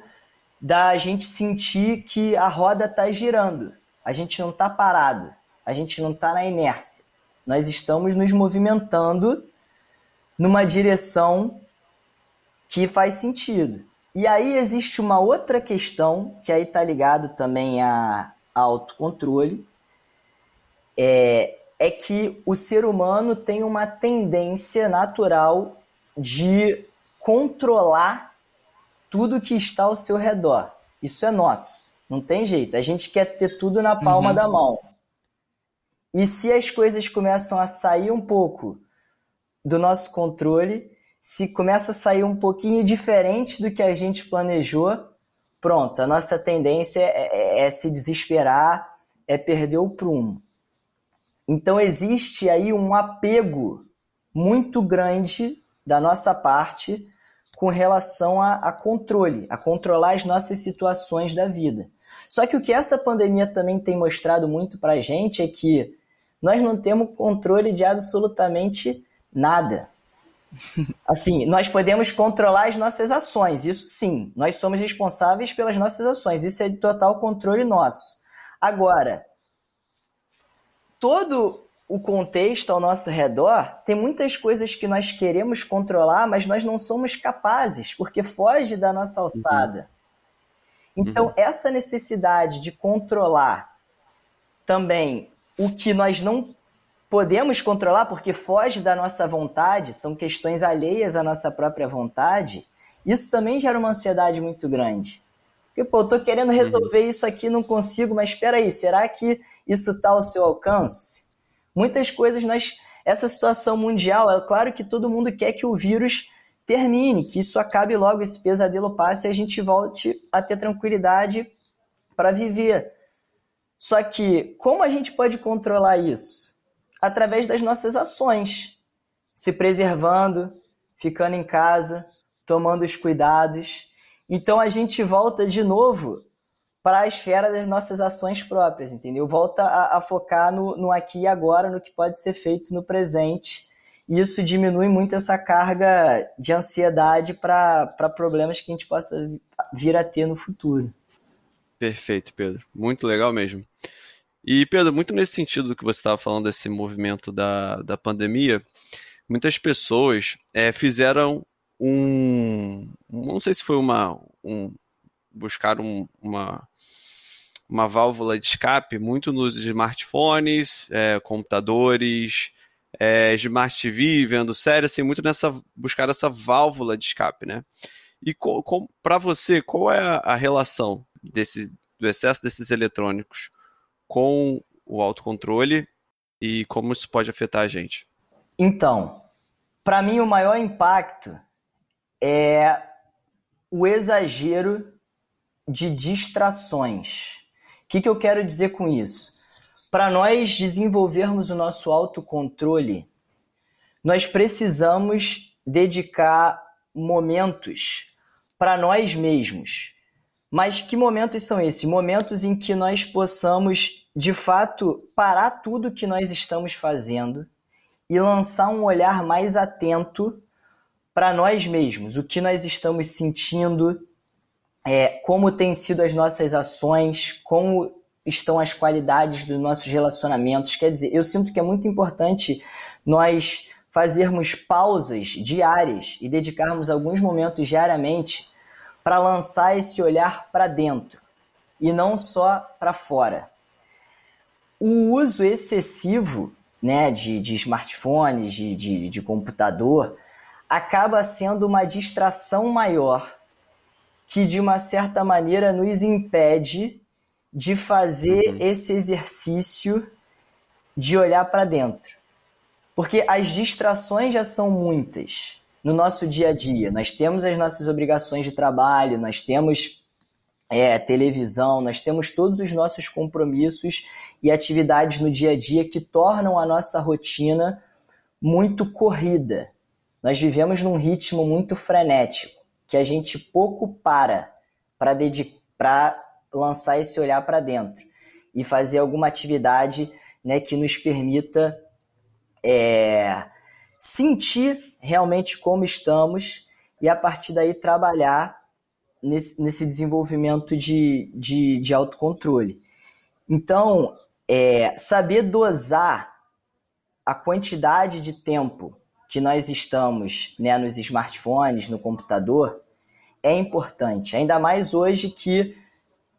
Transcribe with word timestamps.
da 0.62 0.95
gente 0.95 1.26
sentir 1.26 2.04
que 2.04 2.38
a 2.38 2.47
roda 2.47 2.86
está 2.86 3.12
girando. 3.12 3.73
A 4.04 4.13
gente 4.13 4.39
não 4.39 4.52
está 4.52 4.69
parado. 4.69 5.30
A 5.65 5.73
gente 5.73 6.02
não 6.02 6.12
está 6.12 6.34
na 6.34 6.45
inércia. 6.45 7.04
Nós 7.45 7.67
estamos 7.67 8.15
nos 8.15 8.32
movimentando 8.32 9.43
numa 10.38 10.63
direção 10.65 11.62
que 12.67 12.88
faz 12.88 13.15
sentido. 13.15 13.86
E 14.15 14.28
aí 14.28 14.58
existe 14.58 15.02
uma 15.02 15.19
outra 15.19 15.60
questão 15.60 16.38
que 16.43 16.52
aí 16.52 16.63
está 16.63 16.84
ligado 16.84 17.30
também 17.30 17.82
a, 17.82 18.34
a 18.54 18.62
autocontrole, 18.62 19.67
é, 20.98 21.58
é 21.80 21.89
que 21.89 22.41
o 22.46 22.56
ser 22.56 22.86
humano 22.86 23.36
tem 23.36 23.63
uma 23.63 23.88
tendência 23.88 24.88
natural 24.88 25.78
de 26.15 26.86
controlar 27.19 28.36
tudo 29.10 29.41
que 29.41 29.56
está 29.56 29.84
ao 29.84 29.96
seu 29.96 30.17
redor. 30.17 30.72
Isso 31.02 31.26
é 31.26 31.32
nosso. 31.32 31.93
Não 32.10 32.22
tem 32.22 32.46
jeito. 32.46 32.78
A 32.78 32.82
gente 32.82 33.10
quer 33.10 33.26
ter 33.26 33.58
tudo 33.58 33.82
na 33.82 33.96
palma 33.96 34.30
uhum. 34.30 34.36
da 34.36 34.48
mão. 34.48 34.80
E 36.13 36.28
se 36.28 36.52
as 36.52 36.69
coisas 36.69 37.10
começam 37.10 37.60
a 37.60 37.65
sair 37.65 38.12
um 38.12 38.22
pouco 38.22 38.78
do 39.63 39.80
nosso 39.80 40.12
controle, 40.12 40.91
se 41.21 41.54
começa 41.54 41.91
a 41.91 41.95
sair 41.95 42.23
um 42.23 42.36
pouquinho 42.36 42.84
diferente 42.84 43.62
do 43.62 43.71
que 43.71 43.82
a 43.82 43.93
gente 43.93 44.30
planejou, 44.30 44.97
pronto, 45.62 46.02
a 46.02 46.08
nossa 46.08 46.38
tendência 46.38 46.99
é, 46.99 47.62
é, 47.62 47.65
é 47.65 47.69
se 47.69 47.89
desesperar, 47.89 48.97
é 49.26 49.38
perder 49.38 49.78
o 49.78 49.89
prumo. 49.89 50.41
Então 51.47 51.80
existe 51.80 52.49
aí 52.49 52.73
um 52.73 52.93
apego 52.93 53.86
muito 54.34 54.82
grande 54.82 55.63
da 55.86 55.99
nossa 55.99 56.34
parte 56.34 57.08
com 57.56 57.69
relação 57.69 58.41
a, 58.41 58.56
a, 58.56 58.73
controle, 58.73 59.45
a 59.49 59.58
controlar 59.58 60.15
as 60.15 60.26
nossas 60.26 60.60
situações 60.60 61.34
da 61.34 61.47
vida. 61.47 61.89
Só 62.30 62.45
que 62.45 62.58
o 62.58 62.62
que 62.62 62.73
essa 62.73 62.97
pandemia 62.97 63.47
também 63.47 63.80
tem 63.80 63.97
mostrado 63.97 64.47
muito 64.47 64.80
para 64.80 64.93
a 64.93 65.02
gente 65.02 65.41
é 65.41 65.47
que 65.47 65.95
nós 66.41 66.62
não 66.62 66.76
temos 66.76 67.15
controle 67.15 67.71
de 67.71 67.86
absolutamente 67.86 69.06
nada. 69.34 69.89
Assim, 71.08 71.46
nós 71.46 71.67
podemos 71.67 72.12
controlar 72.12 72.67
as 72.67 72.78
nossas 72.78 73.12
ações, 73.12 73.65
isso 73.65 73.88
sim. 73.88 74.32
Nós 74.36 74.56
somos 74.56 74.80
responsáveis 74.80 75.52
pelas 75.52 75.78
nossas 75.78 76.06
ações, 76.06 76.43
isso 76.43 76.62
é 76.62 76.69
de 76.69 76.78
total 76.78 77.19
controle 77.19 77.63
nosso. 77.63 78.17
Agora, 78.62 79.26
todo 81.00 81.63
o 81.88 82.00
contexto 82.00 82.72
ao 82.72 82.80
nosso 82.80 83.10
redor, 83.10 83.82
tem 83.86 83.96
muitas 83.96 84.38
coisas 84.38 84.76
que 84.76 84.88
nós 84.88 85.12
queremos 85.12 85.63
controlar, 85.63 86.28
mas 86.28 86.48
nós 86.48 86.63
não 86.63 86.78
somos 86.78 87.15
capazes, 87.15 87.93
porque 87.93 88.24
foge 88.24 88.78
da 88.78 88.93
nossa 88.93 89.22
alçada. 89.22 89.89
Uhum. 90.96 91.04
Então, 91.06 91.26
uhum. 91.28 91.34
essa 91.36 91.69
necessidade 91.69 92.62
de 92.62 92.72
controlar 92.72 93.78
também 94.65 95.30
o 95.58 95.69
que 95.69 95.93
nós 95.93 96.22
não 96.22 96.56
podemos 97.13 97.62
controlar, 97.62 98.08
porque 98.08 98.34
foge 98.34 98.80
da 98.80 98.95
nossa 98.95 99.28
vontade, 99.28 99.93
são 99.93 100.15
questões 100.15 100.63
alheias 100.63 101.15
à 101.15 101.21
nossa 101.21 101.52
própria 101.52 101.88
vontade, 101.88 102.67
isso 103.06 103.30
também 103.30 103.60
gera 103.60 103.78
uma 103.78 103.89
ansiedade 103.89 104.41
muito 104.41 104.67
grande. 104.67 105.21
Porque, 105.67 105.84
pô, 105.84 105.99
eu 105.99 106.08
tô 106.08 106.19
querendo 106.19 106.52
resolver 106.52 107.04
uhum. 107.04 107.10
isso 107.10 107.23
aqui, 107.23 107.52
não 107.52 107.62
consigo, 107.62 108.15
mas 108.15 108.30
espera 108.32 108.58
aí, 108.58 108.71
será 108.71 109.08
que 109.08 109.39
isso 109.67 109.91
está 109.91 110.10
ao 110.10 110.23
seu 110.23 110.43
alcance? 110.43 111.26
Muitas 111.76 112.10
coisas 112.10 112.43
nós. 112.43 112.71
Essa 113.06 113.28
situação 113.28 113.78
mundial, 113.78 114.32
é 114.32 114.41
claro 114.47 114.73
que 114.73 114.84
todo 114.84 115.08
mundo 115.08 115.32
quer 115.32 115.54
que 115.54 115.67
o 115.67 115.76
vírus 115.76 116.32
termine, 116.65 117.26
que 117.26 117.41
isso 117.41 117.60
acabe 117.60 117.95
logo, 117.95 118.23
esse 118.23 118.41
pesadelo 118.41 118.95
passe 118.95 119.28
e 119.28 119.30
a 119.30 119.34
gente 119.34 119.62
volte 119.62 120.19
a 120.32 120.41
ter 120.41 120.58
tranquilidade 120.58 121.47
para 122.15 122.32
viver. 122.32 122.91
Só 123.78 124.02
que 124.02 124.56
como 124.58 124.82
a 124.82 124.89
gente 124.89 125.12
pode 125.12 125.38
controlar 125.38 125.97
isso? 125.97 126.52
Através 127.03 127.45
das 127.47 127.61
nossas 127.61 127.97
ações, 127.97 128.79
se 129.35 129.51
preservando, 129.51 130.53
ficando 130.95 131.35
em 131.35 131.43
casa, 131.43 132.07
tomando 132.45 132.85
os 132.85 132.95
cuidados. 132.95 133.91
Então 134.29 134.57
a 134.57 134.69
gente 134.69 135.03
volta 135.03 135.45
de 135.45 135.65
novo 135.65 136.23
para 136.81 137.01
a 137.01 137.07
esfera 137.07 137.51
das 137.51 137.67
nossas 137.67 137.99
ações 137.99 138.41
próprias, 138.41 138.93
entendeu? 138.93 139.27
Volta 139.27 139.63
a, 139.63 139.97
a 139.97 140.01
focar 140.01 140.49
no, 140.49 140.77
no, 140.77 140.93
aqui 140.93 141.23
e 141.23 141.27
agora, 141.27 141.69
no 141.69 141.81
que 141.81 141.91
pode 141.91 142.17
ser 142.21 142.33
feito 142.33 142.73
no 142.73 142.81
presente. 142.81 143.67
E 144.07 144.17
isso 144.17 144.41
diminui 144.41 144.87
muito 144.87 145.13
essa 145.13 145.37
carga 145.37 146.25
de 146.39 146.53
ansiedade 146.53 147.33
para 147.33 147.85
problemas 148.15 148.61
que 148.61 148.71
a 148.71 148.73
gente 148.73 148.87
possa 148.87 149.29
vir 149.73 149.97
a 149.97 150.05
ter 150.05 150.25
no 150.25 150.37
futuro. 150.37 150.93
Perfeito, 151.77 152.33
Pedro. 152.33 152.65
Muito 152.73 153.05
legal 153.05 153.33
mesmo. 153.33 153.65
E, 154.43 154.65
Pedro, 154.65 154.93
muito 154.93 155.13
nesse 155.13 155.34
sentido 155.34 155.69
do 155.69 155.75
que 155.75 155.84
você 155.84 155.99
estava 155.99 156.17
falando 156.17 156.45
desse 156.45 156.67
movimento 156.69 157.32
da, 157.32 157.77
da 157.77 157.97
pandemia, 157.97 158.62
muitas 159.29 159.58
pessoas 159.58 160.38
é, 160.53 160.71
fizeram 160.71 161.45
um. 161.79 162.91
Não 163.10 163.39
sei 163.39 163.53
se 163.53 163.63
foi 163.63 163.77
uma. 163.77 164.19
Um, 164.43 164.73
buscaram 165.32 166.08
uma 166.21 166.67
uma 167.69 167.88
válvula 167.88 168.39
de 168.39 168.45
escape 168.45 168.99
muito 168.99 169.34
nos 169.34 169.56
smartphones, 169.58 170.88
é, 170.91 171.19
computadores, 171.19 172.51
é, 172.99 173.34
Smart 173.36 173.82
TV, 173.82 174.25
vendo 174.27 174.53
série, 174.53 174.86
assim, 174.86 175.01
muito 175.01 175.23
nessa 175.23 175.51
buscar 175.75 176.10
essa 176.10 176.29
válvula 176.29 176.97
de 176.97 177.06
escape, 177.06 177.45
né? 177.45 177.65
E 178.25 178.36
para 179.01 179.17
você, 179.17 179.62
qual 179.62 179.91
é 179.91 179.99
a, 179.99 180.17
a 180.17 180.36
relação 180.36 181.06
desse, 181.21 181.73
do 181.99 182.08
excesso 182.08 182.43
desses 182.43 182.69
eletrônicos 182.71 183.49
com 184.13 184.62
o 184.86 185.02
autocontrole 185.02 185.88
e 186.39 186.65
como 186.65 186.93
isso 186.93 187.10
pode 187.10 187.30
afetar 187.30 187.63
a 187.63 187.67
gente? 187.67 188.08
Então, 188.60 189.23
para 189.84 190.02
mim 190.02 190.19
o 190.19 190.28
maior 190.28 190.58
impacto 190.58 191.36
é 192.21 192.82
o 193.71 193.88
exagero 193.88 194.93
de 195.67 195.89
distrações 195.95 197.43
que, 197.93 198.02
que 198.02 198.10
eu 198.10 198.15
quero 198.15 198.43
dizer 198.43 198.69
com 198.69 198.88
isso? 198.88 199.34
Para 199.91 200.10
nós 200.10 200.58
desenvolvermos 200.58 201.52
o 201.52 201.56
nosso 201.56 201.91
autocontrole, 201.91 203.08
nós 204.04 204.26
precisamos 204.26 205.56
dedicar 205.63 206.60
momentos 206.91 208.15
para 208.58 208.76
nós 208.78 209.13
mesmos. 209.13 209.93
Mas 210.49 210.82
que 210.82 210.97
momentos 210.97 211.43
são 211.43 211.62
esses? 211.62 211.84
Momentos 211.84 212.43
em 212.43 212.56
que 212.56 212.73
nós 212.73 213.06
possamos, 213.06 214.02
de 214.15 214.34
fato, 214.34 215.04
parar 215.15 215.49
tudo 215.62 215.91
que 215.91 216.06
nós 216.06 216.32
estamos 216.32 216.73
fazendo 216.73 217.47
e 218.10 218.19
lançar 218.19 218.69
um 218.69 218.84
olhar 218.84 219.23
mais 219.23 219.56
atento 219.56 220.41
para 221.13 221.34
nós 221.34 221.65
mesmos, 221.65 222.17
o 222.17 222.23
que 222.23 222.41
nós 222.41 222.65
estamos 222.65 223.08
sentindo, 223.08 224.08
é, 224.86 225.19
como 225.23 225.52
têm 225.52 225.73
sido 225.73 226.02
as 226.02 226.13
nossas 226.13 226.54
ações, 226.54 227.39
como 227.43 227.93
estão 228.26 228.60
as 228.60 228.73
qualidades 228.73 229.45
dos 229.45 229.60
nossos 229.60 229.86
relacionamentos. 229.86 230.76
Quer 230.76 230.91
dizer, 230.91 231.13
eu 231.13 231.23
sinto 231.23 231.52
que 231.54 231.60
é 231.60 231.63
muito 231.63 231.88
importante 231.88 232.63
nós 233.06 233.69
fazermos 233.91 234.56
pausas 234.56 235.28
diárias 235.28 236.17
e 236.19 236.28
dedicarmos 236.28 236.89
alguns 236.89 237.21
momentos 237.21 237.67
diariamente 237.67 238.49
para 239.04 239.19
lançar 239.19 239.78
esse 239.78 240.02
olhar 240.02 240.49
para 240.52 240.67
dentro 240.67 241.21
e 241.80 241.91
não 241.91 242.17
só 242.17 242.60
para 242.80 242.93
fora. 242.93 243.52
O 244.86 245.13
uso 245.13 245.46
excessivo 245.46 246.54
né, 246.82 247.10
de, 247.10 247.39
de 247.39 247.56
smartphones, 247.56 248.52
de, 248.54 248.76
de, 248.76 249.08
de 249.08 249.22
computador, 249.22 250.17
acaba 250.67 251.24
sendo 251.24 251.65
uma 251.65 251.86
distração 251.86 252.67
maior 252.67 253.34
que 254.28 254.46
de 254.46 254.60
uma 254.60 254.78
certa 254.78 255.24
maneira 255.24 255.72
nos 255.72 256.04
impede 256.04 257.02
de 257.54 257.78
fazer 257.78 258.50
uhum. 258.50 258.58
esse 258.60 258.91
exercício 258.91 260.06
de 260.98 261.17
olhar 261.17 261.46
para 261.46 261.63
dentro. 261.63 262.12
Porque 262.93 263.24
as 263.26 263.52
distrações 263.52 264.34
já 264.34 264.43
são 264.43 264.69
muitas. 264.69 265.62
no 265.82 265.93
nosso 265.93 266.28
dia 266.28 266.50
a 266.50 266.54
dia. 266.54 266.91
Nós 266.91 267.13
temos 267.13 267.46
as 267.46 267.58
nossas 267.58 267.88
obrigações 267.88 268.43
de 268.43 268.52
trabalho, 268.52 269.17
nós 269.17 269.41
temos 269.41 270.02
é, 270.73 270.97
televisão, 270.97 271.81
nós 271.81 272.01
temos 272.01 272.31
todos 272.31 272.59
os 272.59 272.71
nossos 272.71 273.07
compromissos 273.07 274.07
e 274.41 274.49
atividades 274.49 275.19
no 275.19 275.29
dia 275.29 275.51
a 275.51 275.57
dia 275.57 275.88
que 275.88 276.01
tornam 276.01 276.57
a 276.57 276.65
nossa 276.65 276.99
rotina 276.99 277.83
muito 278.41 278.91
corrida. 278.91 279.69
Nós 280.21 280.39
vivemos 280.39 280.81
num 280.81 280.95
ritmo 280.95 281.45
muito 281.45 281.75
frenético, 281.75 282.59
que 282.88 282.97
a 282.97 283.03
gente 283.03 283.38
pouco 283.38 283.93
para 284.03 284.51
para 285.77 286.23
lançar 286.51 286.97
esse 286.97 287.19
olhar 287.19 287.45
para 287.45 287.59
dentro 287.59 288.01
e 288.55 288.63
fazer 288.63 288.97
alguma 288.97 289.27
atividade 289.27 290.12
né, 290.43 290.59
que 290.59 290.75
nos 290.75 290.97
permita 290.97 291.77
é, 292.63 293.45
sentir 293.99 294.95
realmente 294.99 295.57
como 295.57 295.83
estamos 295.83 296.67
e 297.01 297.09
a 297.09 297.15
partir 297.15 297.53
daí 297.53 297.73
trabalhar 297.73 298.62
nesse, 299.23 299.62
nesse 299.62 299.86
desenvolvimento 299.86 300.75
de, 300.75 301.31
de, 301.33 301.79
de 301.79 301.93
autocontrole. 301.93 302.81
Então, 303.49 304.13
é, 304.47 304.95
saber 304.97 305.43
dosar 305.43 306.33
a 307.25 307.33
quantidade 307.33 308.19
de 308.19 308.33
tempo 308.33 308.97
que 309.29 309.39
nós 309.39 309.69
estamos 309.69 310.55
né, 310.59 310.77
nos 310.77 310.97
smartphones, 310.97 311.89
no 311.89 311.97
computador, 311.97 312.81
é 313.41 313.53
importante. 313.53 314.36
Ainda 314.36 314.59
mais 314.59 314.93
hoje 314.93 315.29
que 315.29 315.75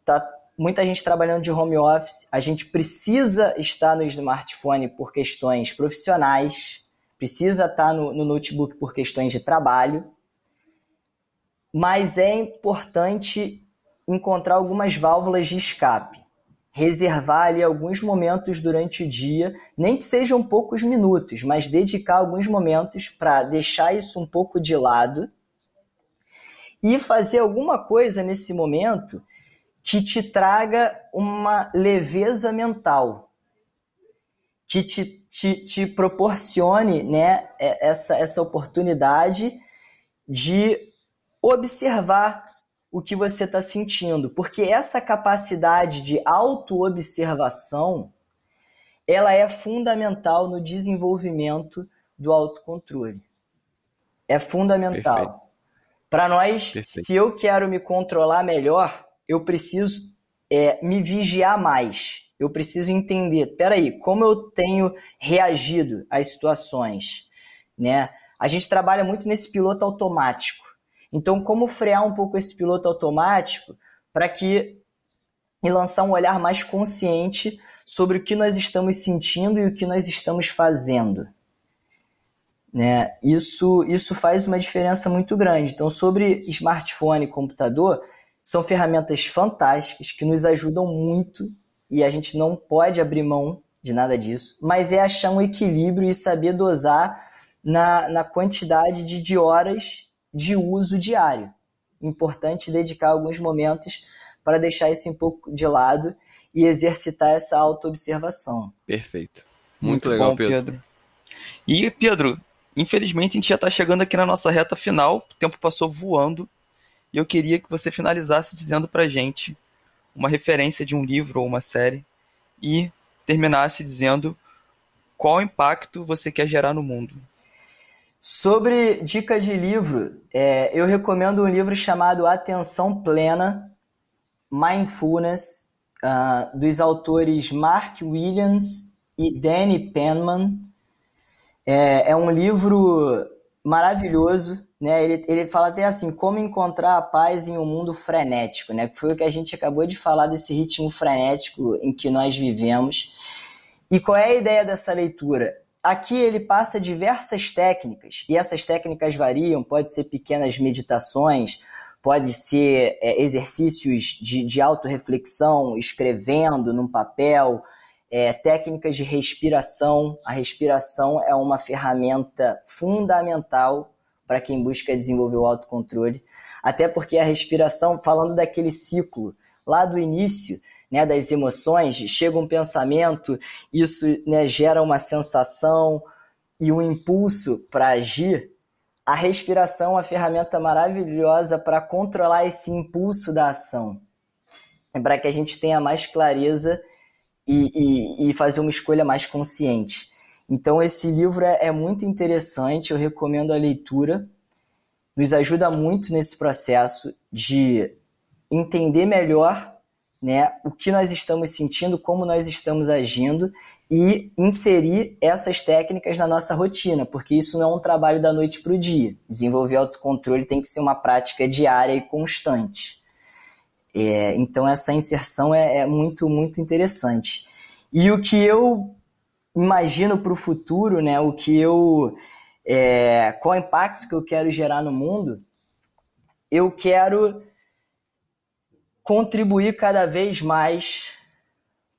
tá 0.05 0.25
muita 0.57 0.85
gente 0.85 1.03
trabalhando 1.03 1.41
de 1.41 1.51
home 1.51 1.77
office, 1.77 2.27
a 2.31 2.39
gente 2.39 2.67
precisa 2.67 3.53
estar 3.57 3.95
no 3.95 4.03
smartphone 4.03 4.87
por 4.87 5.11
questões 5.11 5.73
profissionais, 5.73 6.85
precisa 7.17 7.65
estar 7.65 7.93
no, 7.93 8.13
no 8.13 8.23
notebook 8.23 8.75
por 8.75 8.93
questões 8.93 9.33
de 9.33 9.39
trabalho, 9.39 10.05
mas 11.77 12.17
é 12.17 12.33
importante 12.33 13.61
encontrar 14.07 14.55
algumas 14.55 14.95
válvulas 14.95 15.45
de 15.47 15.57
escape. 15.57 16.23
Reservar 16.71 17.47
ali 17.47 17.61
alguns 17.61 18.01
momentos 18.01 18.61
durante 18.61 19.03
o 19.03 19.09
dia, 19.09 19.53
nem 19.77 19.97
que 19.97 20.05
sejam 20.05 20.41
poucos 20.41 20.83
minutos, 20.83 21.43
mas 21.43 21.67
dedicar 21.67 22.19
alguns 22.19 22.47
momentos 22.47 23.09
para 23.09 23.43
deixar 23.43 23.93
isso 23.93 24.17
um 24.21 24.25
pouco 24.25 24.57
de 24.57 24.73
lado 24.77 25.29
e 26.81 26.97
fazer 26.97 27.39
alguma 27.39 27.77
coisa 27.77 28.23
nesse 28.23 28.53
momento 28.53 29.21
que 29.83 30.01
te 30.01 30.23
traga 30.23 30.97
uma 31.13 31.69
leveza 31.73 32.53
mental, 32.53 33.33
que 34.65 34.81
te, 34.81 35.25
te, 35.27 35.65
te 35.65 35.87
proporcione 35.87 37.03
né, 37.03 37.49
é, 37.59 37.89
essa, 37.89 38.17
essa 38.17 38.41
oportunidade 38.41 39.59
de 40.25 40.94
observar 41.53 42.43
o 42.91 43.01
que 43.01 43.15
você 43.15 43.43
está 43.43 43.61
sentindo, 43.61 44.29
porque 44.29 44.63
essa 44.63 44.99
capacidade 45.01 46.01
de 46.01 46.19
autoobservação 46.25 48.11
ela 49.07 49.31
é 49.33 49.47
fundamental 49.47 50.49
no 50.49 50.59
desenvolvimento 50.59 51.87
do 52.17 52.31
autocontrole. 52.31 53.21
É 54.27 54.39
fundamental. 54.39 55.51
Para 56.09 56.27
nós, 56.27 56.73
Perfeito. 56.73 57.05
se 57.05 57.15
eu 57.15 57.35
quero 57.35 57.67
me 57.67 57.79
controlar 57.79 58.43
melhor, 58.43 59.05
eu 59.27 59.43
preciso 59.43 60.11
é, 60.49 60.79
me 60.83 61.03
vigiar 61.03 61.61
mais. 61.61 62.31
Eu 62.39 62.49
preciso 62.49 62.91
entender, 62.91 63.55
peraí, 63.55 63.99
como 63.99 64.23
eu 64.23 64.49
tenho 64.51 64.93
reagido 65.19 66.05
às 66.09 66.31
situações, 66.31 67.29
né? 67.77 68.09
A 68.39 68.47
gente 68.47 68.67
trabalha 68.67 69.03
muito 69.03 69.27
nesse 69.27 69.51
piloto 69.51 69.85
automático. 69.85 70.65
Então, 71.15 71.41
como 71.41 71.65
frear 71.65 72.05
um 72.05 72.13
pouco 72.13 72.37
esse 72.37 72.53
piloto 72.55 72.89
automático 72.89 73.77
para 74.11 74.27
que 74.27 74.77
e 75.63 75.69
lançar 75.71 76.03
um 76.03 76.11
olhar 76.11 76.37
mais 76.39 76.61
consciente 76.61 77.57
sobre 77.85 78.17
o 78.17 78.23
que 78.23 78.35
nós 78.35 78.57
estamos 78.57 78.97
sentindo 78.97 79.57
e 79.57 79.65
o 79.65 79.73
que 79.73 79.85
nós 79.85 80.07
estamos 80.07 80.47
fazendo. 80.47 81.27
Né? 82.71 83.15
Isso, 83.23 83.83
isso 83.87 84.13
faz 84.13 84.45
uma 84.45 84.59
diferença 84.59 85.09
muito 85.09 85.37
grande. 85.37 85.73
Então, 85.73 85.89
sobre 85.89 86.43
smartphone 86.49 87.25
e 87.25 87.29
computador, 87.29 88.03
são 88.41 88.61
ferramentas 88.61 89.25
fantásticas 89.25 90.11
que 90.11 90.25
nos 90.25 90.43
ajudam 90.43 90.85
muito 90.85 91.49
e 91.89 92.03
a 92.03 92.09
gente 92.09 92.37
não 92.37 92.55
pode 92.55 92.99
abrir 92.99 93.23
mão 93.23 93.63
de 93.81 93.93
nada 93.93 94.17
disso, 94.17 94.57
mas 94.61 94.91
é 94.91 94.99
achar 94.99 95.31
um 95.31 95.41
equilíbrio 95.41 96.09
e 96.09 96.13
saber 96.13 96.53
dosar 96.53 97.25
na, 97.63 98.09
na 98.09 98.23
quantidade 98.23 99.03
de, 99.03 99.21
de 99.21 99.37
horas 99.37 100.04
de 100.35 100.57
uso 100.57 100.99
diário. 100.99 101.49
Importante 102.01 102.69
dedicar 102.69 103.11
alguns 103.11 103.39
momentos 103.39 104.03
para 104.43 104.59
deixar 104.59 104.91
isso 104.91 105.09
um 105.09 105.13
pouco 105.13 105.51
de 105.51 105.65
lado 105.65 106.13
e 106.53 106.65
exercitar 106.65 107.29
essa 107.29 107.57
autoobservação. 107.57 108.71
Perfeito. 108.85 109.45
Muito, 109.79 110.07
Muito 110.07 110.09
legal, 110.09 110.31
bom, 110.31 110.35
Pedro. 110.35 110.55
Pedro. 110.55 110.83
E, 111.65 111.89
Pedro, 111.89 112.41
infelizmente 112.75 113.31
a 113.31 113.35
gente 113.35 113.47
já 113.47 113.55
está 113.55 113.69
chegando 113.69 114.01
aqui 114.01 114.17
na 114.17 114.25
nossa 114.25 114.51
reta 114.51 114.75
final, 114.75 115.25
o 115.31 115.35
tempo 115.35 115.57
passou 115.57 115.89
voando. 115.89 116.47
E 117.11 117.17
eu 117.17 117.25
queria 117.25 117.57
que 117.59 117.69
você 117.69 117.89
finalizasse 117.89 118.55
dizendo 118.55 118.87
pra 118.87 119.07
gente 119.07 119.57
uma 120.13 120.27
referência 120.27 120.85
de 120.85 120.95
um 120.95 121.03
livro 121.03 121.39
ou 121.39 121.47
uma 121.47 121.61
série 121.61 122.05
e 122.61 122.91
terminasse 123.25 123.83
dizendo 123.83 124.37
qual 125.17 125.41
impacto 125.41 126.03
você 126.03 126.31
quer 126.31 126.45
gerar 126.45 126.73
no 126.73 126.83
mundo. 126.83 127.15
Sobre 128.27 129.03
dica 129.03 129.39
de 129.39 129.53
livro, 129.53 130.19
é, 130.33 130.71
eu 130.73 130.87
recomendo 130.87 131.43
um 131.43 131.47
livro 131.47 131.75
chamado 131.75 132.25
Atenção 132.25 133.03
Plena, 133.03 133.71
Mindfulness, 134.51 135.67
uh, 136.03 136.57
dos 136.57 136.81
autores 136.81 137.51
Mark 137.51 138.01
Williams 138.01 138.97
e 139.15 139.39
Danny 139.39 139.91
Penman. 139.91 140.59
É, 141.67 142.09
é 142.09 142.15
um 142.15 142.31
livro 142.31 143.27
maravilhoso 143.63 144.65
né? 144.81 145.03
Ele, 145.03 145.25
ele 145.27 145.47
fala 145.47 145.67
até 145.67 145.85
assim, 145.85 146.11
como 146.11 146.39
encontrar 146.39 146.97
a 146.97 147.01
paz 147.01 147.47
em 147.47 147.57
um 147.57 147.65
mundo 147.65 147.93
frenético, 147.93 148.73
né? 148.73 148.87
Que 148.87 148.99
foi 148.99 149.13
o 149.13 149.15
que 149.15 149.23
a 149.23 149.29
gente 149.29 149.53
acabou 149.53 149.85
de 149.85 149.95
falar 149.95 150.27
desse 150.27 150.51
ritmo 150.51 150.89
frenético 150.89 151.75
em 151.75 151.93
que 151.93 152.09
nós 152.09 152.35
vivemos. 152.35 153.11
E 153.89 153.99
qual 153.99 154.17
é 154.17 154.25
a 154.25 154.35
ideia 154.35 154.65
dessa 154.65 154.93
leitura? 154.93 155.53
Aqui 155.85 156.19
ele 156.19 156.39
passa 156.39 156.79
diversas 156.79 157.51
técnicas, 157.51 158.25
e 158.27 158.35
essas 158.35 158.65
técnicas 158.65 159.15
variam, 159.15 159.61
pode 159.61 159.93
ser 159.93 160.05
pequenas 160.05 160.57
meditações, 160.57 161.59
pode 162.01 162.33
ser 162.33 162.97
é, 163.03 163.21
exercícios 163.21 164.17
de, 164.19 164.43
de 164.43 164.59
autorreflexão, 164.59 165.77
escrevendo 165.77 166.73
num 166.73 166.87
papel, 166.87 167.61
é, 168.09 168.33
técnicas 168.33 168.95
de 168.95 169.03
respiração. 169.03 170.17
A 170.25 170.31
respiração 170.31 171.23
é 171.23 171.35
uma 171.35 171.59
ferramenta 171.59 172.59
fundamental 172.65 173.93
para 174.25 174.41
quem 174.41 174.63
busca 174.63 174.97
desenvolver 174.97 175.37
o 175.37 175.45
autocontrole. 175.45 176.23
Até 176.63 176.87
porque 176.87 177.15
a 177.19 177.23
respiração, 177.23 178.01
falando 178.01 178.33
daquele 178.33 178.71
ciclo 178.71 179.35
lá 179.63 179.85
do 179.85 179.99
início, 179.99 180.59
né, 180.91 181.05
das 181.05 181.31
emoções, 181.31 181.95
chega 181.95 182.37
um 182.37 182.47
pensamento, 182.47 183.37
isso 183.71 184.05
né, 184.25 184.47
gera 184.47 184.81
uma 184.81 184.99
sensação 184.99 186.01
e 186.59 186.71
um 186.71 186.81
impulso 186.81 187.59
para 187.69 187.89
agir. 187.89 188.51
A 189.05 189.13
respiração 189.13 189.91
é 189.91 189.95
uma 189.95 190.03
ferramenta 190.03 190.59
maravilhosa 190.59 191.59
para 191.59 191.81
controlar 191.81 192.45
esse 192.45 192.71
impulso 192.71 193.33
da 193.33 193.49
ação, 193.49 194.01
para 194.91 195.17
que 195.19 195.27
a 195.27 195.31
gente 195.31 195.59
tenha 195.59 195.79
mais 195.79 196.07
clareza 196.07 196.81
e, 197.47 197.71
e, 198.25 198.29
e 198.29 198.33
fazer 198.33 198.61
uma 198.61 198.69
escolha 198.69 199.05
mais 199.05 199.25
consciente. 199.25 200.09
Então, 200.49 200.81
esse 200.81 201.09
livro 201.11 201.43
é, 201.43 201.67
é 201.67 201.71
muito 201.71 202.05
interessante, 202.05 202.91
eu 202.91 202.97
recomendo 202.97 203.51
a 203.51 203.57
leitura. 203.57 204.27
Nos 205.15 205.33
ajuda 205.33 205.71
muito 205.71 206.11
nesse 206.11 206.37
processo 206.37 207.13
de 207.31 207.91
entender 208.51 209.05
melhor 209.05 209.74
né, 210.25 210.53
o 210.63 210.71
que 210.71 210.91
nós 210.91 211.11
estamos 211.11 211.51
sentindo, 211.51 211.99
como 211.99 212.25
nós 212.25 212.47
estamos 212.47 212.89
agindo 212.89 213.51
e 213.91 214.31
inserir 214.35 215.15
essas 215.21 215.61
técnicas 215.61 216.17
na 216.17 216.25
nossa 216.25 216.55
rotina, 216.55 217.05
porque 217.05 217.35
isso 217.35 217.59
não 217.59 217.71
é 217.71 217.75
um 217.75 217.79
trabalho 217.79 218.19
da 218.19 218.33
noite 218.33 218.63
para 218.63 218.73
o 218.73 218.77
dia. 218.77 219.15
Desenvolver 219.29 219.75
autocontrole 219.75 220.43
tem 220.43 220.59
que 220.59 220.67
ser 220.67 220.79
uma 220.79 220.95
prática 220.95 221.47
diária 221.47 221.93
e 221.93 222.01
constante. 222.01 222.99
É, 223.93 224.33
então, 224.35 224.67
essa 224.67 224.91
inserção 224.91 225.53
é, 225.53 225.81
é 225.81 225.85
muito, 225.85 226.27
muito 226.27 226.59
interessante. 226.59 227.45
E 227.93 228.09
o 228.09 228.19
que 228.19 228.43
eu 228.43 228.95
imagino 229.55 230.17
para 230.17 230.33
o 230.33 230.35
futuro, 230.35 231.03
né, 231.03 231.19
o 231.19 231.33
que 231.33 231.55
eu, 231.55 232.17
é, 232.65 233.31
qual 233.43 233.53
o 233.53 233.59
impacto 233.59 234.09
que 234.09 234.15
eu 234.15 234.23
quero 234.23 234.49
gerar 234.49 234.81
no 234.81 234.91
mundo, 234.91 235.43
eu 236.49 236.71
quero 236.71 237.43
contribuir 239.05 239.77
cada 239.77 240.07
vez 240.07 240.41
mais 240.41 241.11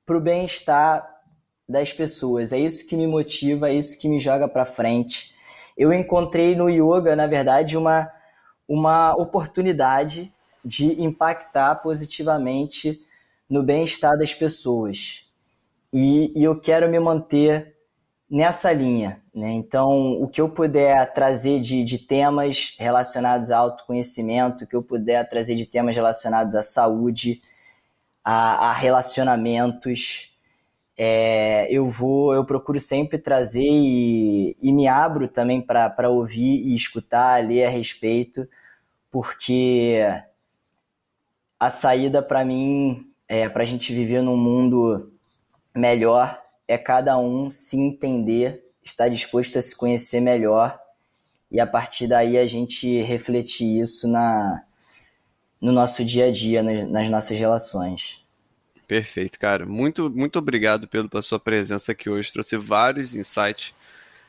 para 0.05 0.17
o 0.17 0.21
bem-estar 0.21 1.09
das 1.67 1.93
pessoas. 1.93 2.51
É 2.51 2.59
isso 2.59 2.85
que 2.85 2.97
me 2.97 3.07
motiva, 3.07 3.69
é 3.69 3.73
isso 3.73 3.97
que 3.97 4.09
me 4.09 4.19
joga 4.19 4.45
para 4.47 4.65
frente. 4.65 5.33
eu 5.77 5.93
encontrei 5.93 6.53
no 6.53 6.69
yoga, 6.69 7.15
na 7.15 7.25
verdade, 7.25 7.77
uma, 7.77 8.11
uma 8.67 9.15
oportunidade 9.15 10.33
de 10.65 11.01
impactar 11.01 11.75
positivamente 11.75 12.99
no 13.49 13.63
bem-estar 13.63 14.17
das 14.17 14.33
pessoas. 14.33 15.31
E, 15.93 16.33
e, 16.35 16.43
eu 16.43 16.59
quero 16.59 16.89
me 16.89 16.99
manter 16.99 17.76
nessa 18.29 18.71
linha. 18.71 19.21
Né? 19.33 19.51
Então, 19.51 20.21
o 20.21 20.27
que 20.27 20.41
eu 20.41 20.49
puder 20.49 21.13
trazer 21.13 21.59
de, 21.59 21.83
de 21.83 21.99
temas 21.99 22.75
relacionados 22.79 23.51
a 23.51 23.57
autoconhecimento, 23.57 24.63
o 24.63 24.67
que 24.67 24.75
eu 24.75 24.83
puder 24.83 25.27
trazer 25.29 25.55
de 25.55 25.65
temas 25.65 25.95
relacionados 25.95 26.55
à 26.55 26.61
saúde, 26.61 27.41
a, 28.23 28.69
a 28.69 28.73
relacionamentos, 28.73 30.35
é, 30.97 31.67
eu 31.69 31.87
vou, 31.87 32.33
eu 32.33 32.43
procuro 32.43 32.79
sempre 32.79 33.19
trazer 33.19 33.61
e, 33.61 34.57
e 34.61 34.73
me 34.73 34.87
abro 34.87 35.27
também 35.27 35.61
para 35.61 36.09
ouvir 36.09 36.67
e 36.67 36.75
escutar, 36.75 37.45
ler 37.45 37.65
a 37.65 37.69
respeito, 37.69 38.47
porque 39.11 40.01
a 41.59 41.69
saída 41.69 42.21
para 42.21 42.43
mim, 42.43 43.11
é, 43.27 43.47
para 43.47 43.63
a 43.63 43.65
gente 43.65 43.93
viver 43.93 44.21
num 44.21 44.37
mundo 44.37 45.11
melhor, 45.75 46.41
é 46.67 46.77
cada 46.77 47.17
um 47.17 47.49
se 47.49 47.77
entender, 47.77 48.63
estar 48.83 49.07
disposto 49.07 49.57
a 49.57 49.61
se 49.61 49.75
conhecer 49.75 50.19
melhor 50.19 50.77
e 51.51 51.59
a 51.59 51.67
partir 51.67 52.07
daí 52.07 52.37
a 52.37 52.45
gente 52.45 53.01
refletir 53.01 53.79
isso 53.81 54.07
na, 54.07 54.63
no 55.61 55.71
nosso 55.71 56.03
dia 56.03 56.25
a 56.25 56.31
dia, 56.31 56.61
nas, 56.61 56.89
nas 56.89 57.09
nossas 57.09 57.39
relações. 57.39 58.25
Perfeito, 58.87 59.39
cara. 59.39 59.65
Muito, 59.65 60.09
muito 60.09 60.39
obrigado 60.39 60.87
Pedro 60.87 61.09
pela 61.09 61.21
sua 61.21 61.39
presença 61.39 61.91
aqui 61.91 62.09
hoje. 62.09 62.31
Trouxe 62.31 62.57
vários 62.57 63.15
insights. 63.15 63.73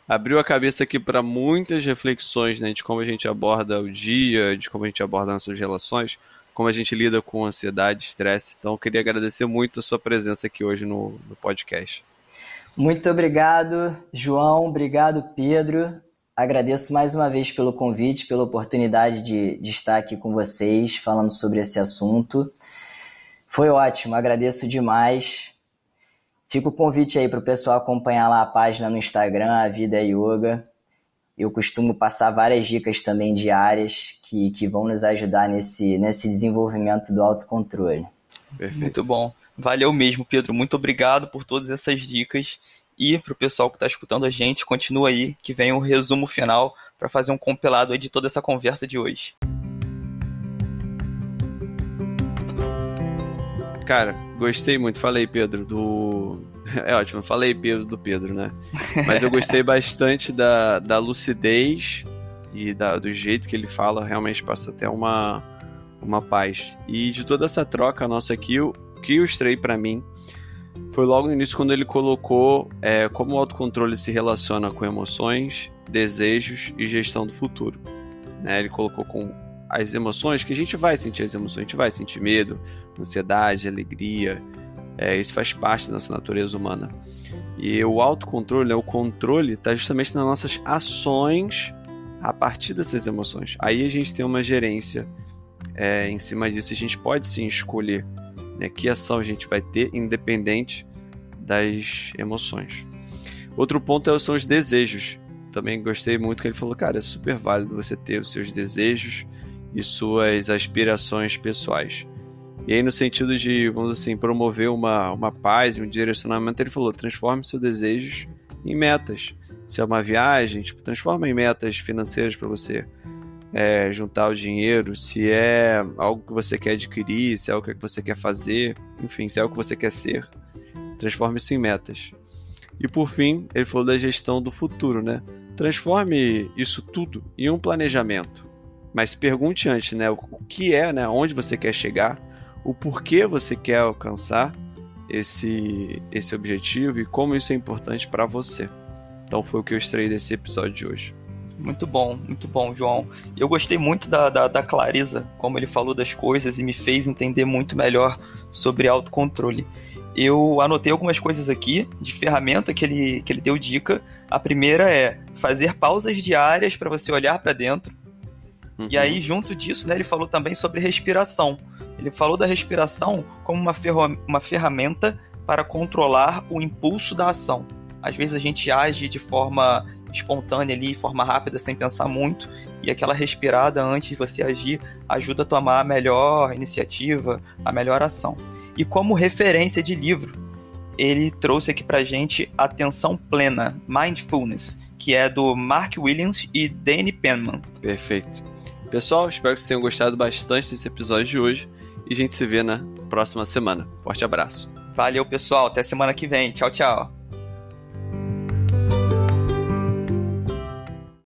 Abriu 0.06 0.38
a 0.38 0.44
cabeça 0.44 0.84
aqui 0.84 0.98
para 0.98 1.22
muitas 1.22 1.84
reflexões 1.84 2.60
né, 2.60 2.72
de 2.72 2.82
como 2.82 3.00
a 3.00 3.04
gente 3.04 3.28
aborda 3.28 3.80
o 3.80 3.90
dia, 3.90 4.56
de 4.56 4.70
como 4.70 4.84
a 4.84 4.86
gente 4.88 5.02
aborda 5.02 5.34
nossas 5.34 5.58
relações, 5.58 6.18
como 6.54 6.68
a 6.68 6.72
gente 6.72 6.94
lida 6.94 7.20
com 7.20 7.44
ansiedade, 7.44 8.06
estresse. 8.06 8.56
Então, 8.58 8.76
queria 8.76 9.00
agradecer 9.00 9.44
muito 9.46 9.80
a 9.80 9.82
sua 9.82 9.98
presença 9.98 10.46
aqui 10.46 10.64
hoje 10.64 10.86
no, 10.86 11.20
no 11.28 11.36
podcast. 11.36 12.02
Muito 12.78 13.10
obrigado, 13.10 13.92
João. 14.12 14.66
Obrigado, 14.66 15.30
Pedro. 15.34 16.00
Agradeço 16.36 16.92
mais 16.92 17.12
uma 17.12 17.28
vez 17.28 17.50
pelo 17.50 17.72
convite, 17.72 18.28
pela 18.28 18.44
oportunidade 18.44 19.20
de, 19.20 19.58
de 19.58 19.70
estar 19.70 19.96
aqui 19.96 20.16
com 20.16 20.32
vocês 20.32 20.96
falando 20.96 21.32
sobre 21.32 21.58
esse 21.58 21.80
assunto. 21.80 22.52
Foi 23.48 23.68
ótimo, 23.68 24.14
agradeço 24.14 24.68
demais. 24.68 25.54
Fica 26.48 26.68
o 26.68 26.72
convite 26.72 27.18
aí 27.18 27.28
para 27.28 27.40
o 27.40 27.42
pessoal 27.42 27.78
acompanhar 27.78 28.28
lá 28.28 28.42
a 28.42 28.46
página 28.46 28.88
no 28.88 28.96
Instagram, 28.96 29.52
A 29.54 29.68
Vida 29.68 29.96
é 29.96 30.04
Yoga. 30.04 30.64
Eu 31.36 31.50
costumo 31.50 31.92
passar 31.92 32.30
várias 32.30 32.68
dicas 32.68 33.02
também 33.02 33.34
diárias 33.34 34.20
que, 34.22 34.52
que 34.52 34.68
vão 34.68 34.84
nos 34.84 35.02
ajudar 35.02 35.48
nesse, 35.48 35.98
nesse 35.98 36.28
desenvolvimento 36.28 37.12
do 37.12 37.24
autocontrole. 37.24 38.06
Perfeito. 38.56 38.80
Muito 38.80 39.04
bom. 39.04 39.32
Valeu 39.56 39.92
mesmo, 39.92 40.24
Pedro. 40.24 40.54
Muito 40.54 40.74
obrigado 40.74 41.28
por 41.28 41.44
todas 41.44 41.70
essas 41.70 42.00
dicas. 42.00 42.58
E 42.98 43.18
para 43.18 43.32
o 43.32 43.36
pessoal 43.36 43.70
que 43.70 43.76
está 43.76 43.86
escutando 43.86 44.24
a 44.24 44.30
gente, 44.30 44.66
continua 44.66 45.08
aí 45.08 45.36
que 45.42 45.54
vem 45.54 45.72
o 45.72 45.76
um 45.76 45.80
resumo 45.80 46.26
final 46.26 46.74
para 46.98 47.08
fazer 47.08 47.30
um 47.30 47.38
compilado 47.38 47.92
aí 47.92 47.98
de 47.98 48.10
toda 48.10 48.26
essa 48.26 48.42
conversa 48.42 48.86
de 48.86 48.98
hoje. 48.98 49.34
Cara, 53.86 54.14
gostei 54.38 54.76
muito. 54.76 55.00
Falei, 55.00 55.26
Pedro, 55.26 55.64
do. 55.64 56.44
É 56.84 56.94
ótimo, 56.94 57.22
falei 57.22 57.54
Pedro 57.54 57.86
do 57.86 57.96
Pedro, 57.96 58.34
né? 58.34 58.52
Mas 59.06 59.22
eu 59.22 59.30
gostei 59.30 59.62
bastante 59.64 60.30
da, 60.30 60.78
da 60.78 60.98
lucidez 60.98 62.04
e 62.52 62.74
da, 62.74 62.98
do 62.98 63.10
jeito 63.14 63.48
que 63.48 63.56
ele 63.56 63.66
fala, 63.66 64.04
realmente 64.04 64.44
passa 64.44 64.70
até 64.70 64.86
uma, 64.86 65.42
uma 66.00 66.22
paz. 66.22 66.76
E 66.86 67.10
de 67.10 67.24
toda 67.24 67.46
essa 67.46 67.64
troca 67.64 68.06
nossa 68.06 68.34
aqui, 68.34 68.60
o 68.60 68.72
que 69.02 69.16
eu 69.16 69.24
extraí 69.24 69.56
para 69.56 69.76
mim 69.76 70.02
foi 70.92 71.04
logo 71.04 71.26
no 71.26 71.32
início 71.32 71.56
quando 71.56 71.72
ele 71.72 71.84
colocou 71.84 72.70
é, 72.80 73.08
como 73.08 73.34
o 73.34 73.38
autocontrole 73.38 73.96
se 73.96 74.10
relaciona 74.10 74.70
com 74.70 74.84
emoções, 74.84 75.70
desejos 75.88 76.72
e 76.78 76.86
gestão 76.86 77.26
do 77.26 77.32
futuro. 77.32 77.80
Né? 78.42 78.60
Ele 78.60 78.68
colocou 78.68 79.04
com 79.04 79.32
as 79.68 79.92
emoções, 79.94 80.44
que 80.44 80.52
a 80.52 80.56
gente 80.56 80.76
vai 80.76 80.96
sentir 80.96 81.22
as 81.22 81.34
emoções, 81.34 81.58
a 81.58 81.60
gente 81.62 81.76
vai 81.76 81.90
sentir 81.90 82.20
medo, 82.20 82.58
ansiedade, 82.98 83.68
alegria, 83.68 84.42
é, 84.96 85.16
isso 85.16 85.32
faz 85.32 85.52
parte 85.52 85.86
da 85.88 85.94
nossa 85.94 86.12
natureza 86.12 86.56
humana. 86.56 86.88
E 87.56 87.84
o 87.84 88.00
autocontrole, 88.00 88.68
né, 88.68 88.74
o 88.74 88.82
controle, 88.82 89.54
está 89.54 89.74
justamente 89.74 90.14
nas 90.14 90.24
nossas 90.24 90.60
ações 90.64 91.74
a 92.20 92.32
partir 92.32 92.74
dessas 92.74 93.06
emoções. 93.06 93.56
Aí 93.60 93.84
a 93.84 93.88
gente 93.88 94.14
tem 94.14 94.24
uma 94.24 94.42
gerência 94.42 95.06
é, 95.80 96.10
em 96.10 96.18
cima 96.18 96.50
disso, 96.50 96.72
a 96.72 96.76
gente 96.76 96.98
pode 96.98 97.26
sim 97.28 97.46
escolher 97.46 98.04
né, 98.58 98.68
que 98.68 98.88
ação 98.88 99.18
a 99.18 99.22
gente 99.22 99.46
vai 99.46 99.60
ter, 99.60 99.90
independente 99.94 100.84
das 101.38 102.12
emoções. 102.18 102.86
Outro 103.56 103.80
ponto 103.80 104.10
é 104.10 104.18
são 104.18 104.34
os 104.34 104.44
desejos. 104.44 105.18
Também 105.52 105.82
gostei 105.82 106.18
muito 106.18 106.42
que 106.42 106.48
ele 106.48 106.56
falou, 106.56 106.74
cara, 106.74 106.98
é 106.98 107.00
super 107.00 107.36
válido 107.36 107.74
você 107.74 107.96
ter 107.96 108.20
os 108.20 108.32
seus 108.32 108.50
desejos, 108.50 109.24
e 109.74 109.82
suas 109.84 110.50
aspirações 110.50 111.36
pessoais. 111.36 112.06
E 112.66 112.74
aí, 112.74 112.82
no 112.82 112.90
sentido 112.90 113.36
de, 113.36 113.68
vamos 113.70 113.92
assim, 113.92 114.16
promover 114.16 114.68
uma, 114.68 115.12
uma 115.12 115.32
paz 115.32 115.78
um 115.78 115.86
direcionamento, 115.86 116.62
ele 116.62 116.70
falou: 116.70 116.92
transforme 116.92 117.44
seus 117.44 117.62
desejos 117.62 118.26
em 118.64 118.74
metas. 118.74 119.34
Se 119.66 119.80
é 119.80 119.84
uma 119.84 120.02
viagem, 120.02 120.62
tipo, 120.62 120.82
transforma 120.82 121.28
em 121.28 121.34
metas 121.34 121.78
financeiras 121.78 122.34
para 122.34 122.48
você 122.48 122.86
é, 123.52 123.92
juntar 123.92 124.28
o 124.28 124.34
dinheiro. 124.34 124.94
Se 124.94 125.30
é 125.30 125.84
algo 125.96 126.22
que 126.26 126.32
você 126.32 126.58
quer 126.58 126.72
adquirir, 126.72 127.38
se 127.38 127.50
é 127.50 127.54
algo 127.54 127.66
que 127.66 127.80
você 127.80 128.02
quer 128.02 128.16
fazer, 128.16 128.76
enfim, 129.02 129.28
se 129.28 129.38
é 129.38 129.42
algo 129.42 129.52
que 129.54 129.62
você 129.62 129.76
quer 129.76 129.92
ser, 129.92 130.28
transforme 130.98 131.38
isso 131.38 131.54
em 131.54 131.58
metas. 131.58 132.12
E 132.80 132.86
por 132.86 133.10
fim, 133.10 133.48
ele 133.54 133.64
falou 133.64 133.86
da 133.86 133.98
gestão 133.98 134.40
do 134.40 134.50
futuro, 134.50 135.02
né? 135.02 135.22
Transforme 135.56 136.50
isso 136.56 136.80
tudo 136.80 137.24
em 137.36 137.50
um 137.50 137.58
planejamento. 137.58 138.46
Mas 138.94 139.14
pergunte 139.14 139.68
antes, 139.68 139.92
né? 139.92 140.08
O 140.10 140.16
que 140.48 140.74
é, 140.74 140.92
né? 140.92 141.08
Onde 141.08 141.34
você 141.34 141.56
quer 141.56 141.72
chegar, 141.72 142.20
o 142.64 142.72
porquê 142.72 143.26
você 143.26 143.56
quer 143.56 143.78
alcançar 143.78 144.54
esse, 145.08 146.00
esse 146.12 146.34
objetivo 146.34 147.00
e 147.00 147.04
como 147.04 147.34
isso 147.34 147.52
é 147.52 147.56
importante 147.56 148.06
para 148.06 148.26
você. 148.26 148.68
Então 149.26 149.42
foi 149.42 149.60
o 149.60 149.64
que 149.64 149.74
eu 149.74 149.78
extraí 149.78 150.08
desse 150.08 150.34
episódio 150.34 150.72
de 150.72 150.86
hoje. 150.86 151.14
Muito 151.58 151.86
bom, 151.86 152.16
muito 152.16 152.46
bom, 152.46 152.74
João. 152.74 153.06
Eu 153.36 153.48
gostei 153.48 153.76
muito 153.76 154.08
da, 154.08 154.30
da, 154.30 154.48
da, 154.48 154.62
clareza, 154.62 155.26
como 155.36 155.58
ele 155.58 155.66
falou 155.66 155.92
das 155.92 156.14
coisas 156.14 156.58
e 156.58 156.62
me 156.62 156.72
fez 156.72 157.08
entender 157.08 157.44
muito 157.44 157.76
melhor 157.76 158.18
sobre 158.50 158.86
autocontrole. 158.86 159.66
Eu 160.14 160.60
anotei 160.60 160.92
algumas 160.92 161.18
coisas 161.18 161.48
aqui 161.48 161.88
de 162.00 162.12
ferramenta 162.12 162.72
que 162.72 162.84
ele, 162.84 163.22
que 163.22 163.32
ele 163.32 163.40
deu 163.40 163.58
dica. 163.58 164.00
A 164.30 164.38
primeira 164.38 164.90
é 164.90 165.18
fazer 165.34 165.74
pausas 165.74 166.16
diárias 166.18 166.76
para 166.76 166.88
você 166.88 167.12
olhar 167.12 167.38
para 167.40 167.52
dentro 167.52 167.92
Uhum. 168.78 168.86
E 168.90 168.96
aí, 168.96 169.20
junto 169.20 169.54
disso, 169.54 169.88
né, 169.88 169.96
ele 169.96 170.04
falou 170.04 170.28
também 170.28 170.54
sobre 170.54 170.80
respiração. 170.80 171.58
Ele 171.98 172.10
falou 172.10 172.36
da 172.36 172.46
respiração 172.46 173.24
como 173.42 173.60
uma, 173.60 173.74
uma 174.26 174.40
ferramenta 174.40 175.18
para 175.44 175.64
controlar 175.64 176.44
o 176.48 176.62
impulso 176.62 177.14
da 177.14 177.30
ação. 177.30 177.66
Às 178.00 178.14
vezes 178.14 178.34
a 178.34 178.38
gente 178.38 178.70
age 178.70 179.08
de 179.08 179.18
forma 179.18 179.84
espontânea 180.12 180.74
ali, 180.74 180.88
de 180.88 180.94
forma 180.94 181.24
rápida, 181.24 181.58
sem 181.58 181.74
pensar 181.74 182.08
muito, 182.08 182.48
e 182.82 182.90
aquela 182.90 183.14
respirada 183.14 183.82
antes 183.82 184.10
de 184.10 184.16
você 184.16 184.42
agir 184.42 184.80
ajuda 185.08 185.42
a 185.42 185.46
tomar 185.46 185.80
a 185.80 185.84
melhor 185.84 186.54
iniciativa, 186.54 187.40
a 187.64 187.72
melhor 187.72 188.02
ação. 188.02 188.36
E 188.76 188.84
como 188.84 189.14
referência 189.14 189.82
de 189.82 189.94
livro, 189.94 190.38
ele 190.96 191.30
trouxe 191.30 191.70
aqui 191.70 191.82
pra 191.82 192.02
gente 192.04 192.50
Atenção 192.56 193.16
Plena, 193.16 193.80
Mindfulness, 193.86 194.76
que 194.98 195.14
é 195.14 195.28
do 195.28 195.54
Mark 195.54 195.94
Williams 195.98 196.48
e 196.52 196.68
Danny 196.68 197.12
Penman. 197.12 197.60
Perfeito. 197.80 198.42
Pessoal, 198.90 199.28
espero 199.28 199.54
que 199.54 199.60
vocês 199.60 199.68
tenham 199.68 199.80
gostado 199.80 200.16
bastante 200.16 200.70
desse 200.70 200.88
episódio 200.88 201.26
de 201.26 201.38
hoje 201.38 201.68
e 202.08 202.14
a 202.14 202.16
gente 202.16 202.34
se 202.34 202.46
vê 202.46 202.62
na 202.62 202.82
próxima 203.08 203.44
semana. 203.44 203.86
Forte 204.02 204.24
abraço. 204.24 204.70
Valeu, 204.96 205.24
pessoal. 205.24 205.66
Até 205.66 205.82
semana 205.82 206.12
que 206.12 206.26
vem. 206.26 206.50
Tchau, 206.50 206.70
tchau. 206.70 207.17